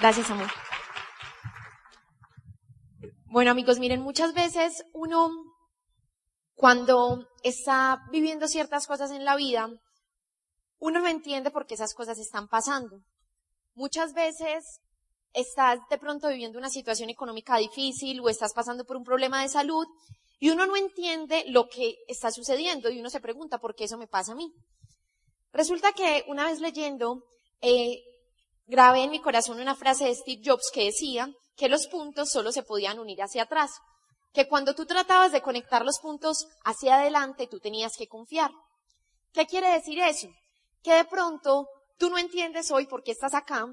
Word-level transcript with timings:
Gracias, 0.00 0.30
amor. 0.30 0.48
Bueno, 3.26 3.50
amigos, 3.50 3.78
miren, 3.78 4.00
muchas 4.00 4.34
veces 4.34 4.84
uno, 4.92 5.30
cuando 6.54 7.26
está 7.42 8.00
viviendo 8.10 8.48
ciertas 8.48 8.86
cosas 8.86 9.10
en 9.10 9.24
la 9.24 9.36
vida, 9.36 9.68
uno 10.78 11.00
no 11.00 11.08
entiende 11.08 11.50
por 11.50 11.66
qué 11.66 11.74
esas 11.74 11.94
cosas 11.94 12.18
están 12.18 12.48
pasando. 12.48 13.00
Muchas 13.74 14.12
veces 14.12 14.80
estás 15.32 15.80
de 15.90 15.98
pronto 15.98 16.28
viviendo 16.28 16.58
una 16.58 16.70
situación 16.70 17.10
económica 17.10 17.56
difícil 17.56 18.20
o 18.20 18.28
estás 18.28 18.52
pasando 18.52 18.84
por 18.84 18.96
un 18.96 19.04
problema 19.04 19.42
de 19.42 19.48
salud 19.48 19.86
y 20.38 20.50
uno 20.50 20.66
no 20.66 20.76
entiende 20.76 21.44
lo 21.48 21.68
que 21.68 21.96
está 22.06 22.30
sucediendo 22.30 22.90
y 22.90 23.00
uno 23.00 23.10
se 23.10 23.20
pregunta 23.20 23.58
por 23.58 23.74
qué 23.74 23.84
eso 23.84 23.98
me 23.98 24.06
pasa 24.06 24.32
a 24.32 24.36
mí. 24.36 24.52
Resulta 25.52 25.92
que 25.92 26.24
una 26.28 26.44
vez 26.44 26.60
leyendo, 26.60 27.24
eh, 27.60 28.02
grabé 28.66 29.04
en 29.04 29.10
mi 29.10 29.20
corazón 29.20 29.60
una 29.60 29.74
frase 29.74 30.04
de 30.06 30.14
Steve 30.14 30.42
Jobs 30.44 30.70
que 30.72 30.84
decía 30.84 31.28
que 31.56 31.68
los 31.68 31.86
puntos 31.86 32.30
solo 32.30 32.52
se 32.52 32.62
podían 32.62 32.98
unir 32.98 33.22
hacia 33.22 33.42
atrás, 33.42 33.70
que 34.32 34.48
cuando 34.48 34.74
tú 34.74 34.86
tratabas 34.86 35.32
de 35.32 35.42
conectar 35.42 35.84
los 35.84 35.98
puntos 36.00 36.46
hacia 36.64 36.96
adelante, 36.96 37.46
tú 37.46 37.60
tenías 37.60 37.92
que 37.96 38.08
confiar. 38.08 38.50
¿Qué 39.32 39.46
quiere 39.46 39.72
decir 39.72 39.98
eso? 40.00 40.28
Que 40.82 40.94
de 40.94 41.04
pronto 41.04 41.68
tú 41.98 42.10
no 42.10 42.18
entiendes 42.18 42.70
hoy 42.70 42.86
por 42.86 43.02
qué 43.02 43.12
estás 43.12 43.34
acá 43.34 43.66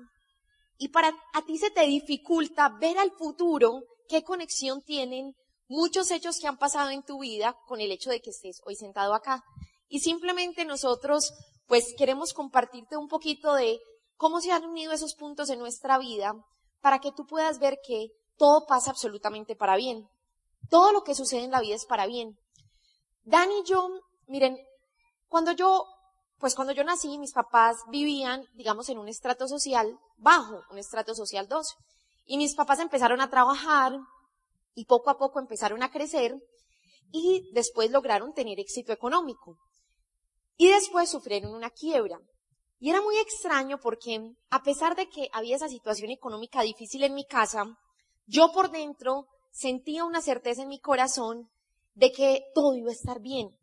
y 0.78 0.90
para 0.90 1.10
a 1.34 1.42
ti 1.44 1.58
se 1.58 1.70
te 1.70 1.86
dificulta 1.86 2.70
ver 2.80 2.98
al 2.98 3.12
futuro 3.12 3.84
qué 4.08 4.24
conexión 4.24 4.82
tienen 4.82 5.36
muchos 5.68 6.12
hechos 6.12 6.38
que 6.40 6.48
han 6.48 6.58
pasado 6.58 6.90
en 6.90 7.04
tu 7.04 7.20
vida 7.20 7.56
con 7.68 7.80
el 7.82 7.92
hecho 7.92 8.10
de 8.10 8.20
que 8.20 8.32
estés 8.32 8.62
hoy 8.66 8.76
sentado 8.76 9.14
acá. 9.14 9.44
Y 9.88 10.00
simplemente 10.00 10.66
nosotros 10.66 11.32
pues 11.68 11.94
queremos 11.98 12.34
compartirte 12.34 12.98
un 12.98 13.08
poquito 13.08 13.54
de 13.54 13.80
cómo 14.22 14.40
se 14.40 14.52
han 14.52 14.66
unido 14.66 14.92
esos 14.94 15.16
puntos 15.16 15.50
en 15.50 15.58
nuestra 15.58 15.98
vida 15.98 16.36
para 16.80 17.00
que 17.00 17.12
tú 17.12 17.26
puedas 17.26 17.58
ver 17.58 17.80
que 17.84 18.10
todo 18.38 18.68
pasa 18.68 18.92
absolutamente 18.92 19.56
para 19.56 19.76
bien. 19.76 20.08
Todo 20.70 20.92
lo 20.92 21.02
que 21.02 21.16
sucede 21.16 21.44
en 21.44 21.50
la 21.50 21.60
vida 21.60 21.74
es 21.74 21.88
para 21.88 22.06
bien. 22.06 22.38
Dan 23.24 23.50
y 23.52 23.64
yo, 23.64 23.90
miren, 24.28 24.60
cuando 25.28 25.54
yo, 25.54 25.88
pues 26.38 26.54
cuando 26.54 26.72
yo 26.72 26.84
nací, 26.84 27.18
mis 27.18 27.34
papás 27.34 27.78
vivían, 27.90 28.46
digamos, 28.54 28.90
en 28.90 29.00
un 29.00 29.08
estrato 29.08 29.48
social 29.48 29.98
bajo, 30.18 30.62
un 30.70 30.78
estrato 30.78 31.16
social 31.16 31.48
2. 31.48 31.76
Y 32.26 32.38
mis 32.38 32.54
papás 32.54 32.78
empezaron 32.78 33.22
a 33.22 33.30
trabajar 33.32 33.94
y 34.76 34.86
poco 34.86 35.10
a 35.10 35.18
poco 35.18 35.40
empezaron 35.40 35.82
a 35.82 35.90
crecer 35.90 36.36
y 37.12 37.52
después 37.54 37.90
lograron 37.90 38.36
tener 38.36 38.60
éxito 38.60 38.94
económico. 38.94 39.58
Y 40.58 40.68
después 40.68 41.10
sufrieron 41.10 41.56
una 41.56 41.72
quiebra. 41.72 42.20
Y 42.82 42.90
era 42.90 43.00
muy 43.00 43.16
extraño 43.20 43.80
porque 43.80 44.34
a 44.50 44.64
pesar 44.64 44.96
de 44.96 45.08
que 45.08 45.30
había 45.34 45.56
esa 45.56 45.70
situación 45.70 46.10
económica 46.10 46.64
difícil 46.64 47.04
en 47.04 47.14
mi 47.14 47.26
casa, 47.26 47.78
yo 48.26 48.52
por 48.52 48.72
dentro 48.72 49.28
sentía 49.52 50.04
una 50.04 50.20
certeza 50.20 50.64
en 50.64 50.70
mi 50.70 50.80
corazón 50.80 51.48
de 51.94 52.12
que 52.12 52.44
todo 52.56 52.74
iba 52.76 52.90
a 52.90 52.94
estar 52.94 53.22
bien, 53.22 53.56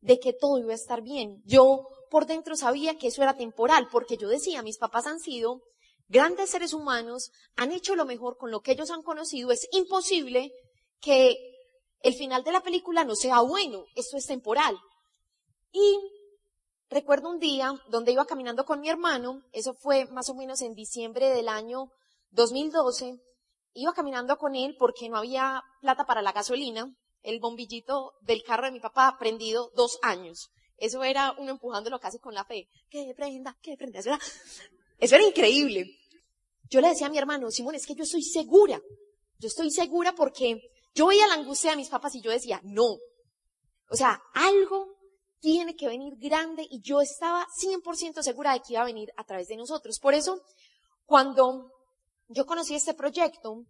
de 0.00 0.20
que 0.20 0.32
todo 0.32 0.58
iba 0.58 0.70
a 0.70 0.76
estar 0.76 1.02
bien. 1.02 1.42
Yo 1.44 1.88
por 2.08 2.26
dentro 2.26 2.54
sabía 2.54 2.96
que 2.96 3.08
eso 3.08 3.20
era 3.20 3.36
temporal, 3.36 3.88
porque 3.90 4.16
yo 4.16 4.28
decía, 4.28 4.62
mis 4.62 4.78
papás 4.78 5.08
han 5.08 5.18
sido 5.18 5.62
grandes 6.06 6.50
seres 6.50 6.72
humanos, 6.72 7.32
han 7.56 7.72
hecho 7.72 7.96
lo 7.96 8.06
mejor 8.06 8.36
con 8.36 8.52
lo 8.52 8.60
que 8.60 8.72
ellos 8.72 8.92
han 8.92 9.02
conocido, 9.02 9.50
es 9.50 9.66
imposible 9.72 10.52
que 11.00 11.36
el 11.98 12.14
final 12.14 12.44
de 12.44 12.52
la 12.52 12.62
película 12.62 13.02
no 13.02 13.16
sea 13.16 13.40
bueno, 13.40 13.86
esto 13.96 14.16
es 14.16 14.26
temporal. 14.26 14.78
Y 15.72 15.98
recuerdo 16.90 17.30
un 17.30 17.38
día 17.38 17.72
donde 17.88 18.12
iba 18.12 18.26
caminando 18.26 18.64
con 18.64 18.80
mi 18.80 18.88
hermano, 18.88 19.42
eso 19.52 19.74
fue 19.74 20.06
más 20.06 20.28
o 20.28 20.34
menos 20.34 20.60
en 20.60 20.74
diciembre 20.74 21.30
del 21.30 21.48
año 21.48 21.90
2012, 22.32 23.18
iba 23.74 23.92
caminando 23.94 24.36
con 24.36 24.56
él 24.56 24.76
porque 24.78 25.08
no 25.08 25.16
había 25.16 25.62
plata 25.80 26.04
para 26.04 26.20
la 26.20 26.32
gasolina, 26.32 26.92
el 27.22 27.38
bombillito 27.38 28.14
del 28.22 28.42
carro 28.42 28.66
de 28.66 28.72
mi 28.72 28.80
papá 28.80 29.16
prendido 29.18 29.70
dos 29.74 29.98
años. 30.02 30.50
Eso 30.76 31.04
era 31.04 31.34
uno 31.38 31.52
empujándolo 31.52 32.00
casi 32.00 32.18
con 32.18 32.34
la 32.34 32.44
fe. 32.44 32.66
Que 32.88 33.12
prenda, 33.14 33.56
que 33.60 33.76
prenda. 33.76 34.00
Eso 34.00 34.10
era, 34.10 34.18
eso 34.98 35.14
era 35.14 35.24
increíble. 35.24 35.98
Yo 36.70 36.80
le 36.80 36.88
decía 36.88 37.08
a 37.08 37.10
mi 37.10 37.18
hermano, 37.18 37.50
Simón, 37.50 37.74
es 37.74 37.86
que 37.86 37.94
yo 37.94 38.04
estoy 38.04 38.22
segura. 38.22 38.80
Yo 39.38 39.48
estoy 39.48 39.70
segura 39.70 40.14
porque 40.14 40.58
yo 40.94 41.06
veía 41.06 41.26
la 41.26 41.34
angustia 41.34 41.72
de 41.72 41.76
mis 41.76 41.90
papás 41.90 42.14
y 42.14 42.22
yo 42.22 42.30
decía, 42.30 42.60
no. 42.64 42.96
O 43.90 43.96
sea, 43.96 44.22
algo 44.32 44.99
tiene 45.40 45.74
que 45.74 45.88
venir 45.88 46.14
grande 46.18 46.66
y 46.70 46.80
yo 46.80 47.00
estaba 47.00 47.46
100% 47.58 48.22
segura 48.22 48.52
de 48.52 48.60
que 48.60 48.74
iba 48.74 48.82
a 48.82 48.86
venir 48.86 49.10
a 49.16 49.24
través 49.24 49.48
de 49.48 49.56
nosotros. 49.56 49.98
Por 49.98 50.14
eso, 50.14 50.40
cuando 51.06 51.72
yo 52.28 52.46
conocí 52.46 52.74
este 52.74 52.94
proyecto, 52.94 53.64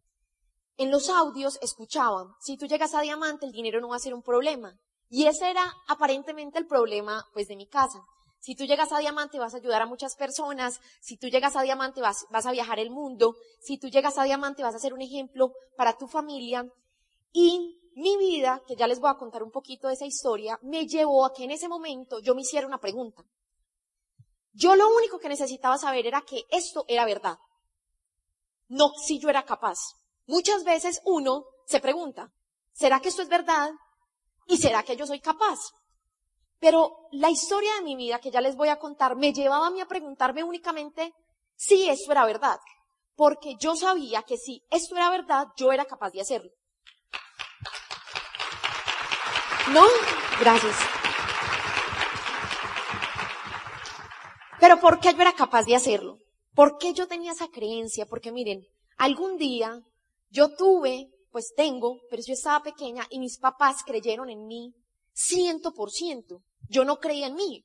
en 0.77 0.91
los 0.91 1.09
audios 1.09 1.59
escuchaba, 1.63 2.35
si 2.41 2.57
tú 2.57 2.67
llegas 2.67 2.95
a 2.95 3.01
diamante, 3.01 3.47
el 3.47 3.53
dinero 3.53 3.81
no 3.81 3.89
va 3.89 3.97
a 3.97 4.01
ser 4.01 4.15
un 4.15 4.23
problema. 4.23 4.79
Y 5.09 5.27
ese 5.27 5.51
era 5.51 5.75
aparentemente 5.89 6.59
el 6.59 6.67
problema, 6.67 7.25
pues, 7.33 7.49
de 7.49 7.57
mi 7.57 7.67
casa. 7.67 8.01
Si 8.39 8.55
tú 8.55 8.65
llegas 8.65 8.91
a 8.93 8.99
diamante 8.99 9.39
vas 9.39 9.53
a 9.53 9.59
ayudar 9.59 9.83
a 9.83 9.87
muchas 9.87 10.17
personas, 10.17 10.81
si 11.01 11.19
tú 11.19 11.29
llegas 11.29 11.57
a 11.57 11.63
diamante 11.63 12.01
vas, 12.01 12.27
vas 12.31 12.47
a 12.47 12.53
viajar 12.53 12.79
el 12.79 12.91
mundo, 12.91 13.37
si 13.61 13.77
tú 13.79 13.89
llegas 13.89 14.17
a 14.17 14.25
diamante 14.25 14.63
vas 14.63 14.75
a 14.75 14.79
ser 14.79 14.95
un 14.95 15.03
ejemplo 15.03 15.53
para 15.77 15.99
tu 15.99 16.09
familia. 16.09 16.67
Y 17.33 17.80
mi 17.95 18.17
vida, 18.17 18.63
que 18.67 18.77
ya 18.77 18.87
les 18.87 19.01
voy 19.01 19.11
a 19.11 19.17
contar 19.17 19.43
un 19.43 19.51
poquito 19.51 19.89
de 19.89 19.95
esa 19.95 20.07
historia, 20.07 20.59
me 20.63 20.87
llevó 20.87 21.25
a 21.25 21.33
que 21.33 21.45
en 21.45 21.51
ese 21.51 21.69
momento 21.69 22.21
yo 22.21 22.35
me 22.35 22.43
hiciera 22.43 22.67
una 22.67 22.79
pregunta. 22.79 23.25
Yo 24.53 24.75
lo 24.75 24.89
único 24.95 25.19
que 25.19 25.29
necesitaba 25.29 25.79
saber 25.79 26.07
era 26.07 26.23
que 26.23 26.45
esto 26.51 26.85
era 26.89 27.05
verdad. 27.05 27.39
No 28.69 28.93
si 28.95 29.19
yo 29.19 29.29
era 29.29 29.45
capaz. 29.45 29.79
Muchas 30.27 30.65
veces 30.65 31.01
uno 31.05 31.45
se 31.67 31.81
pregunta, 31.81 32.33
¿será 32.73 33.01
que 33.01 33.09
esto 33.09 33.23
es 33.23 33.29
verdad? 33.29 33.71
¿Y 34.47 34.59
será 34.59 34.83
que 34.83 34.97
yo 34.97 35.07
soy 35.07 35.21
capaz? 35.21 35.59
Pero 36.59 37.09
la 37.13 37.31
historia 37.31 37.75
de 37.75 37.83
mi 37.83 37.97
vida 37.97 38.19
que 38.19 38.31
ya 38.31 38.41
les 38.41 38.57
voy 38.57 38.69
a 38.69 38.79
contar 38.79 39.17
me 39.17 39.33
llevaba 39.33 39.69
a 39.69 39.71
mí 39.71 39.81
a 39.81 39.87
preguntarme 39.87 40.45
únicamente 40.45 41.15
si 41.57 41.89
esto 41.89 42.13
era 42.13 42.27
verdad. 42.27 42.59
Porque 43.15 43.57
yo 43.59 43.75
sabía 43.77 44.23
que 44.23 44.37
si 44.37 44.65
esto 44.71 44.97
era 44.97 45.11
verdad, 45.11 45.49
yo 45.57 45.73
era 45.73 45.85
capaz 45.85 46.11
de 46.11 46.21
hacerlo. 46.21 46.51
No, 49.73 49.85
gracias. 50.41 50.77
Pero 54.59 54.81
¿por 54.81 54.99
qué 54.99 55.15
yo 55.15 55.21
era 55.23 55.33
capaz 55.33 55.65
de 55.65 55.77
hacerlo? 55.77 56.19
¿Por 56.55 56.77
qué 56.77 56.93
yo 56.93 57.07
tenía 57.07 57.33
esa 57.33 57.49
creencia? 57.49 58.05
Porque 58.05 58.33
miren, 58.33 58.67
algún 58.99 59.37
día 59.37 59.81
yo 60.29 60.55
tuve, 60.57 61.09
pues 61.31 61.53
tengo, 61.57 62.01
pero 62.11 62.21
yo 62.27 62.35
estaba 62.35 62.65
pequeña 62.65 63.07
y 63.11 63.21
mis 63.21 63.39
papás 63.39 63.85
creyeron 63.87 64.29
en 64.29 64.47
mí 64.47 64.75
ciento 65.13 65.73
por 65.73 65.91
ciento. 65.91 66.43
Yo 66.69 66.85
no 66.85 66.99
creía 66.99 67.29
en 67.29 67.37
mí. 67.37 67.65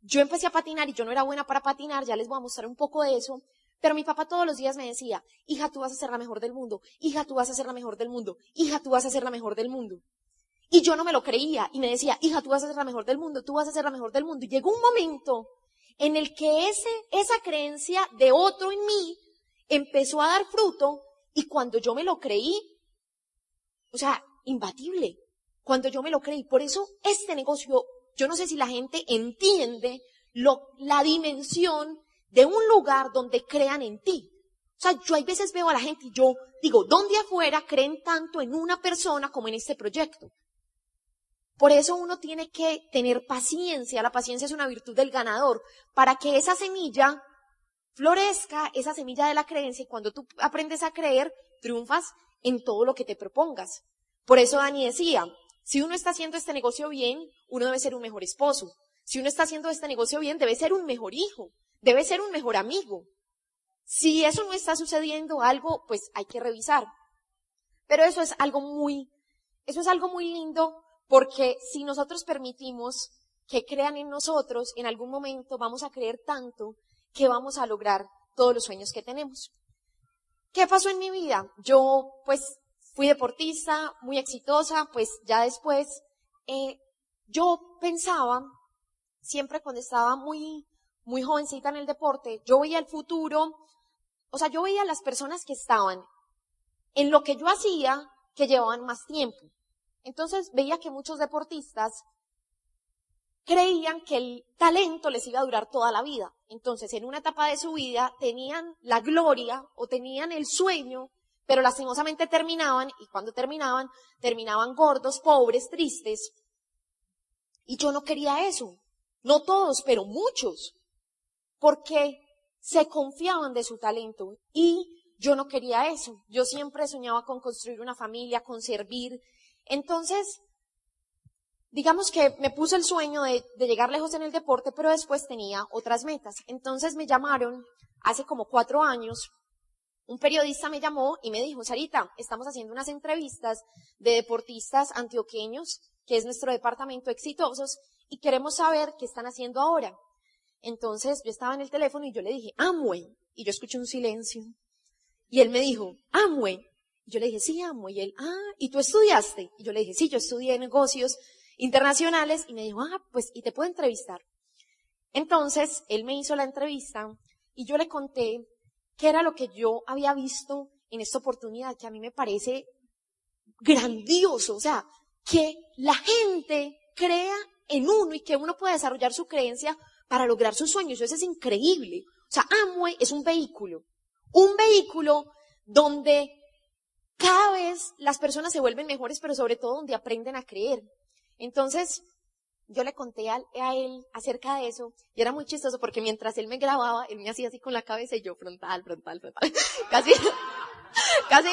Yo 0.00 0.20
empecé 0.20 0.48
a 0.48 0.50
patinar 0.50 0.88
y 0.88 0.92
yo 0.92 1.04
no 1.04 1.12
era 1.12 1.22
buena 1.22 1.44
para 1.44 1.60
patinar, 1.60 2.04
ya 2.04 2.16
les 2.16 2.26
voy 2.26 2.38
a 2.38 2.40
mostrar 2.40 2.66
un 2.66 2.74
poco 2.74 3.02
de 3.02 3.16
eso. 3.16 3.42
Pero 3.80 3.94
mi 3.94 4.02
papá 4.02 4.26
todos 4.26 4.44
los 4.44 4.56
días 4.56 4.76
me 4.76 4.86
decía, 4.86 5.22
hija, 5.46 5.70
tú 5.70 5.80
vas 5.80 5.92
a 5.92 5.96
ser 5.96 6.10
la 6.10 6.18
mejor 6.18 6.40
del 6.40 6.52
mundo, 6.52 6.80
hija, 6.98 7.24
tú 7.24 7.34
vas 7.34 7.48
a 7.48 7.54
ser 7.54 7.66
la 7.66 7.72
mejor 7.72 7.96
del 7.96 8.08
mundo, 8.08 8.36
hija, 8.54 8.80
tú 8.80 8.90
vas 8.90 9.04
a 9.04 9.10
ser 9.10 9.22
la 9.22 9.30
mejor 9.30 9.54
del 9.54 9.68
mundo. 9.68 10.00
Y 10.70 10.82
yo 10.82 10.96
no 10.96 11.04
me 11.04 11.12
lo 11.12 11.22
creía 11.22 11.70
y 11.72 11.80
me 11.80 11.90
decía, 11.90 12.18
hija, 12.20 12.42
tú 12.42 12.50
vas 12.50 12.62
a 12.62 12.66
ser 12.66 12.76
la 12.76 12.84
mejor 12.84 13.04
del 13.04 13.18
mundo, 13.18 13.42
tú 13.42 13.54
vas 13.54 13.68
a 13.68 13.72
ser 13.72 13.84
la 13.84 13.90
mejor 13.90 14.12
del 14.12 14.24
mundo. 14.24 14.44
Y 14.44 14.48
llegó 14.48 14.70
un 14.70 14.80
momento 14.80 15.48
en 15.98 16.16
el 16.16 16.34
que 16.34 16.68
ese, 16.68 16.90
esa 17.10 17.40
creencia 17.42 18.06
de 18.18 18.32
otro 18.32 18.70
en 18.70 18.84
mí 18.84 19.18
empezó 19.68 20.20
a 20.20 20.28
dar 20.28 20.46
fruto 20.46 21.02
y 21.34 21.46
cuando 21.46 21.78
yo 21.78 21.94
me 21.94 22.04
lo 22.04 22.18
creí, 22.18 22.54
o 23.92 23.98
sea, 23.98 24.22
imbatible, 24.44 25.16
cuando 25.62 25.88
yo 25.88 26.02
me 26.02 26.10
lo 26.10 26.20
creí. 26.20 26.44
Por 26.44 26.62
eso 26.62 26.86
este 27.02 27.34
negocio, 27.34 27.84
yo 28.16 28.28
no 28.28 28.36
sé 28.36 28.46
si 28.46 28.56
la 28.56 28.66
gente 28.66 29.04
entiende 29.08 30.02
lo, 30.32 30.68
la 30.78 31.02
dimensión 31.02 31.98
de 32.28 32.46
un 32.46 32.66
lugar 32.68 33.08
donde 33.12 33.44
crean 33.44 33.82
en 33.82 34.00
ti. 34.00 34.30
O 34.76 34.80
sea, 34.80 34.92
yo 35.04 35.14
hay 35.14 35.24
veces 35.24 35.52
veo 35.52 35.68
a 35.68 35.72
la 35.72 35.80
gente 35.80 36.06
y 36.06 36.12
yo 36.12 36.34
digo, 36.62 36.84
¿dónde 36.84 37.16
afuera 37.16 37.64
creen 37.66 38.00
tanto 38.02 38.40
en 38.40 38.54
una 38.54 38.80
persona 38.80 39.30
como 39.30 39.48
en 39.48 39.54
este 39.54 39.74
proyecto? 39.74 40.30
Por 41.58 41.72
eso 41.72 41.96
uno 41.96 42.18
tiene 42.20 42.50
que 42.50 42.88
tener 42.92 43.26
paciencia. 43.26 44.02
La 44.02 44.12
paciencia 44.12 44.46
es 44.46 44.52
una 44.52 44.68
virtud 44.68 44.94
del 44.94 45.10
ganador. 45.10 45.60
Para 45.92 46.14
que 46.14 46.36
esa 46.36 46.54
semilla 46.54 47.20
florezca, 47.94 48.70
esa 48.74 48.94
semilla 48.94 49.26
de 49.26 49.34
la 49.34 49.44
creencia, 49.44 49.82
y 49.82 49.88
cuando 49.88 50.12
tú 50.12 50.26
aprendes 50.38 50.84
a 50.84 50.92
creer, 50.92 51.32
triunfas 51.60 52.04
en 52.42 52.62
todo 52.62 52.84
lo 52.84 52.94
que 52.94 53.04
te 53.04 53.16
propongas. 53.16 53.82
Por 54.24 54.38
eso 54.38 54.58
Dani 54.58 54.86
decía, 54.86 55.24
si 55.64 55.82
uno 55.82 55.96
está 55.96 56.10
haciendo 56.10 56.36
este 56.36 56.52
negocio 56.52 56.88
bien, 56.90 57.28
uno 57.48 57.66
debe 57.66 57.80
ser 57.80 57.96
un 57.96 58.02
mejor 58.02 58.22
esposo. 58.22 58.72
Si 59.02 59.18
uno 59.18 59.28
está 59.28 59.42
haciendo 59.42 59.68
este 59.68 59.88
negocio 59.88 60.20
bien, 60.20 60.38
debe 60.38 60.54
ser 60.54 60.72
un 60.72 60.86
mejor 60.86 61.12
hijo, 61.12 61.50
debe 61.80 62.04
ser 62.04 62.20
un 62.20 62.30
mejor 62.30 62.56
amigo. 62.56 63.02
Si 63.84 64.24
eso 64.24 64.44
no 64.44 64.52
está 64.52 64.76
sucediendo 64.76 65.42
algo, 65.42 65.84
pues 65.88 66.10
hay 66.14 66.26
que 66.26 66.38
revisar. 66.38 66.86
Pero 67.88 68.04
eso 68.04 68.20
es 68.20 68.34
algo 68.38 68.60
muy, 68.60 69.10
eso 69.66 69.80
es 69.80 69.88
algo 69.88 70.08
muy 70.08 70.32
lindo 70.32 70.84
porque 71.08 71.56
si 71.72 71.84
nosotros 71.84 72.24
permitimos 72.24 73.10
que 73.46 73.64
crean 73.64 73.96
en 73.96 74.10
nosotros, 74.10 74.72
en 74.76 74.86
algún 74.86 75.10
momento 75.10 75.56
vamos 75.58 75.82
a 75.82 75.90
creer 75.90 76.20
tanto 76.24 76.74
que 77.12 77.28
vamos 77.28 77.56
a 77.58 77.66
lograr 77.66 78.06
todos 78.36 78.54
los 78.54 78.64
sueños 78.64 78.92
que 78.92 79.02
tenemos. 79.02 79.50
¿Qué 80.52 80.66
pasó 80.66 80.90
en 80.90 80.98
mi 80.98 81.10
vida? 81.10 81.50
Yo, 81.64 82.12
pues, 82.24 82.58
fui 82.94 83.08
deportista, 83.08 83.94
muy 84.02 84.18
exitosa, 84.18 84.88
pues 84.92 85.08
ya 85.24 85.42
después, 85.42 85.88
eh, 86.46 86.78
yo 87.26 87.58
pensaba, 87.80 88.42
siempre 89.20 89.60
cuando 89.60 89.80
estaba 89.80 90.14
muy, 90.16 90.66
muy 91.04 91.22
jovencita 91.22 91.70
en 91.70 91.76
el 91.76 91.86
deporte, 91.86 92.42
yo 92.44 92.60
veía 92.60 92.78
el 92.78 92.86
futuro, 92.86 93.54
o 94.30 94.38
sea, 94.38 94.48
yo 94.48 94.62
veía 94.62 94.84
las 94.84 95.00
personas 95.00 95.44
que 95.44 95.54
estaban 95.54 96.02
en 96.94 97.10
lo 97.10 97.22
que 97.22 97.36
yo 97.36 97.46
hacía, 97.46 98.10
que 98.34 98.46
llevaban 98.46 98.84
más 98.84 99.06
tiempo. 99.06 99.38
Entonces 100.08 100.50
veía 100.54 100.78
que 100.78 100.90
muchos 100.90 101.18
deportistas 101.18 101.92
creían 103.44 104.00
que 104.00 104.16
el 104.16 104.44
talento 104.56 105.10
les 105.10 105.26
iba 105.26 105.40
a 105.40 105.44
durar 105.44 105.68
toda 105.70 105.92
la 105.92 106.02
vida. 106.02 106.32
Entonces, 106.48 106.90
en 106.94 107.04
una 107.04 107.18
etapa 107.18 107.48
de 107.48 107.58
su 107.58 107.74
vida 107.74 108.14
tenían 108.18 108.74
la 108.80 109.00
gloria 109.00 109.62
o 109.74 109.86
tenían 109.86 110.32
el 110.32 110.46
sueño, 110.46 111.10
pero 111.44 111.60
lastimosamente 111.60 112.26
terminaban, 112.26 112.88
y 113.00 113.06
cuando 113.08 113.32
terminaban, 113.32 113.88
terminaban 114.18 114.74
gordos, 114.74 115.20
pobres, 115.20 115.68
tristes. 115.68 116.32
Y 117.66 117.76
yo 117.76 117.92
no 117.92 118.00
quería 118.00 118.46
eso. 118.48 118.78
No 119.22 119.42
todos, 119.42 119.82
pero 119.84 120.06
muchos. 120.06 120.72
Porque 121.58 122.18
se 122.60 122.88
confiaban 122.88 123.52
de 123.52 123.62
su 123.62 123.76
talento. 123.76 124.38
Y 124.54 125.04
yo 125.18 125.36
no 125.36 125.48
quería 125.48 125.90
eso. 125.90 126.22
Yo 126.28 126.44
siempre 126.46 126.88
soñaba 126.88 127.26
con 127.26 127.40
construir 127.40 127.82
una 127.82 127.94
familia, 127.94 128.42
con 128.42 128.62
servir. 128.62 129.20
Entonces, 129.68 130.40
digamos 131.70 132.10
que 132.10 132.34
me 132.38 132.50
puse 132.50 132.76
el 132.76 132.84
sueño 132.84 133.22
de, 133.22 133.44
llegar 133.58 133.90
lejos 133.90 134.14
en 134.14 134.22
el 134.22 134.32
deporte, 134.32 134.72
pero 134.72 134.90
después 134.90 135.26
tenía 135.26 135.66
otras 135.70 136.04
metas. 136.04 136.36
Entonces 136.46 136.94
me 136.94 137.06
llamaron 137.06 137.64
hace 138.02 138.24
como 138.24 138.46
cuatro 138.46 138.82
años. 138.82 139.30
Un 140.06 140.18
periodista 140.18 140.70
me 140.70 140.80
llamó 140.80 141.18
y 141.22 141.30
me 141.30 141.42
dijo, 141.42 141.62
Sarita, 141.64 142.10
estamos 142.16 142.46
haciendo 142.46 142.72
unas 142.72 142.88
entrevistas 142.88 143.62
de 143.98 144.12
deportistas 144.12 144.90
antioqueños, 144.94 145.80
que 146.06 146.16
es 146.16 146.24
nuestro 146.24 146.50
departamento 146.50 147.10
exitosos, 147.10 147.78
y 148.08 148.18
queremos 148.18 148.56
saber 148.56 148.94
qué 148.98 149.04
están 149.04 149.26
haciendo 149.26 149.60
ahora. 149.60 149.94
Entonces 150.62 151.20
yo 151.24 151.30
estaba 151.30 151.54
en 151.54 151.60
el 151.60 151.70
teléfono 151.70 152.06
y 152.06 152.12
yo 152.12 152.22
le 152.22 152.30
dije, 152.30 152.52
Amway. 152.56 153.06
Y 153.34 153.44
yo 153.44 153.50
escuché 153.50 153.78
un 153.78 153.86
silencio. 153.86 154.42
Y 155.28 155.40
él 155.40 155.50
me 155.50 155.60
dijo, 155.60 155.94
Amway. 156.10 156.66
Yo 157.08 157.20
le 157.20 157.26
dije, 157.26 157.40
sí, 157.40 157.60
Amway. 157.62 157.98
Y 157.98 158.00
él, 158.00 158.14
ah, 158.18 158.52
¿y 158.58 158.70
tú 158.70 158.78
estudiaste? 158.78 159.50
Y 159.58 159.64
yo 159.64 159.72
le 159.72 159.80
dije, 159.80 159.94
sí, 159.94 160.08
yo 160.08 160.18
estudié 160.18 160.58
negocios 160.58 161.16
internacionales. 161.56 162.44
Y 162.48 162.54
me 162.54 162.62
dijo, 162.62 162.80
ah, 162.80 163.02
pues, 163.12 163.30
¿y 163.34 163.42
te 163.42 163.52
puedo 163.52 163.68
entrevistar? 163.68 164.20
Entonces, 165.12 165.84
él 165.88 166.04
me 166.04 166.18
hizo 166.18 166.36
la 166.36 166.44
entrevista 166.44 167.08
y 167.54 167.66
yo 167.66 167.76
le 167.76 167.88
conté 167.88 168.46
qué 168.96 169.08
era 169.08 169.22
lo 169.22 169.34
que 169.34 169.48
yo 169.54 169.82
había 169.86 170.14
visto 170.14 170.68
en 170.90 171.00
esta 171.00 171.18
oportunidad, 171.18 171.76
que 171.76 171.86
a 171.86 171.90
mí 171.90 172.00
me 172.00 172.12
parece 172.12 172.66
grandioso. 173.60 174.56
O 174.56 174.60
sea, 174.60 174.84
que 175.24 175.56
la 175.76 175.94
gente 175.94 176.78
crea 176.94 177.36
en 177.68 177.88
uno 177.88 178.14
y 178.14 178.20
que 178.20 178.36
uno 178.36 178.56
pueda 178.56 178.74
desarrollar 178.74 179.12
su 179.12 179.26
creencia 179.26 179.76
para 180.08 180.26
lograr 180.26 180.54
sus 180.54 180.70
sueños. 180.70 181.00
Eso 181.00 181.14
es 181.14 181.22
increíble. 181.22 182.04
O 182.06 182.30
sea, 182.30 182.46
Amway 182.64 182.96
es 183.00 183.12
un 183.12 183.22
vehículo 183.22 183.84
un 184.32 184.56
vehículo 184.56 185.32
donde 185.64 186.37
cada 187.18 187.52
vez 187.52 187.92
las 187.98 188.18
personas 188.18 188.52
se 188.52 188.60
vuelven 188.60 188.86
mejores, 188.86 189.20
pero 189.20 189.34
sobre 189.34 189.56
todo 189.56 189.76
donde 189.76 189.94
aprenden 189.94 190.36
a 190.36 190.42
creer. 190.42 190.82
Entonces, 191.38 192.02
yo 192.68 192.84
le 192.84 192.92
conté 192.92 193.30
a, 193.30 193.40
él 193.54 194.06
acerca 194.12 194.56
de 194.56 194.68
eso 194.68 194.92
y 195.14 195.22
era 195.22 195.32
muy 195.32 195.44
chistoso 195.44 195.78
porque 195.78 196.00
mientras 196.00 196.36
él 196.38 196.48
me 196.48 196.58
grababa, 196.58 197.06
él 197.08 197.18
me 197.18 197.30
hacía 197.30 197.48
así 197.48 197.58
con 197.58 197.72
la 197.72 197.82
cabeza 197.82 198.16
y 198.16 198.22
yo 198.22 198.34
frontal, 198.34 198.82
frontal, 198.84 199.20
frontal. 199.20 199.52
casi, 199.90 200.12
casi 201.28 201.48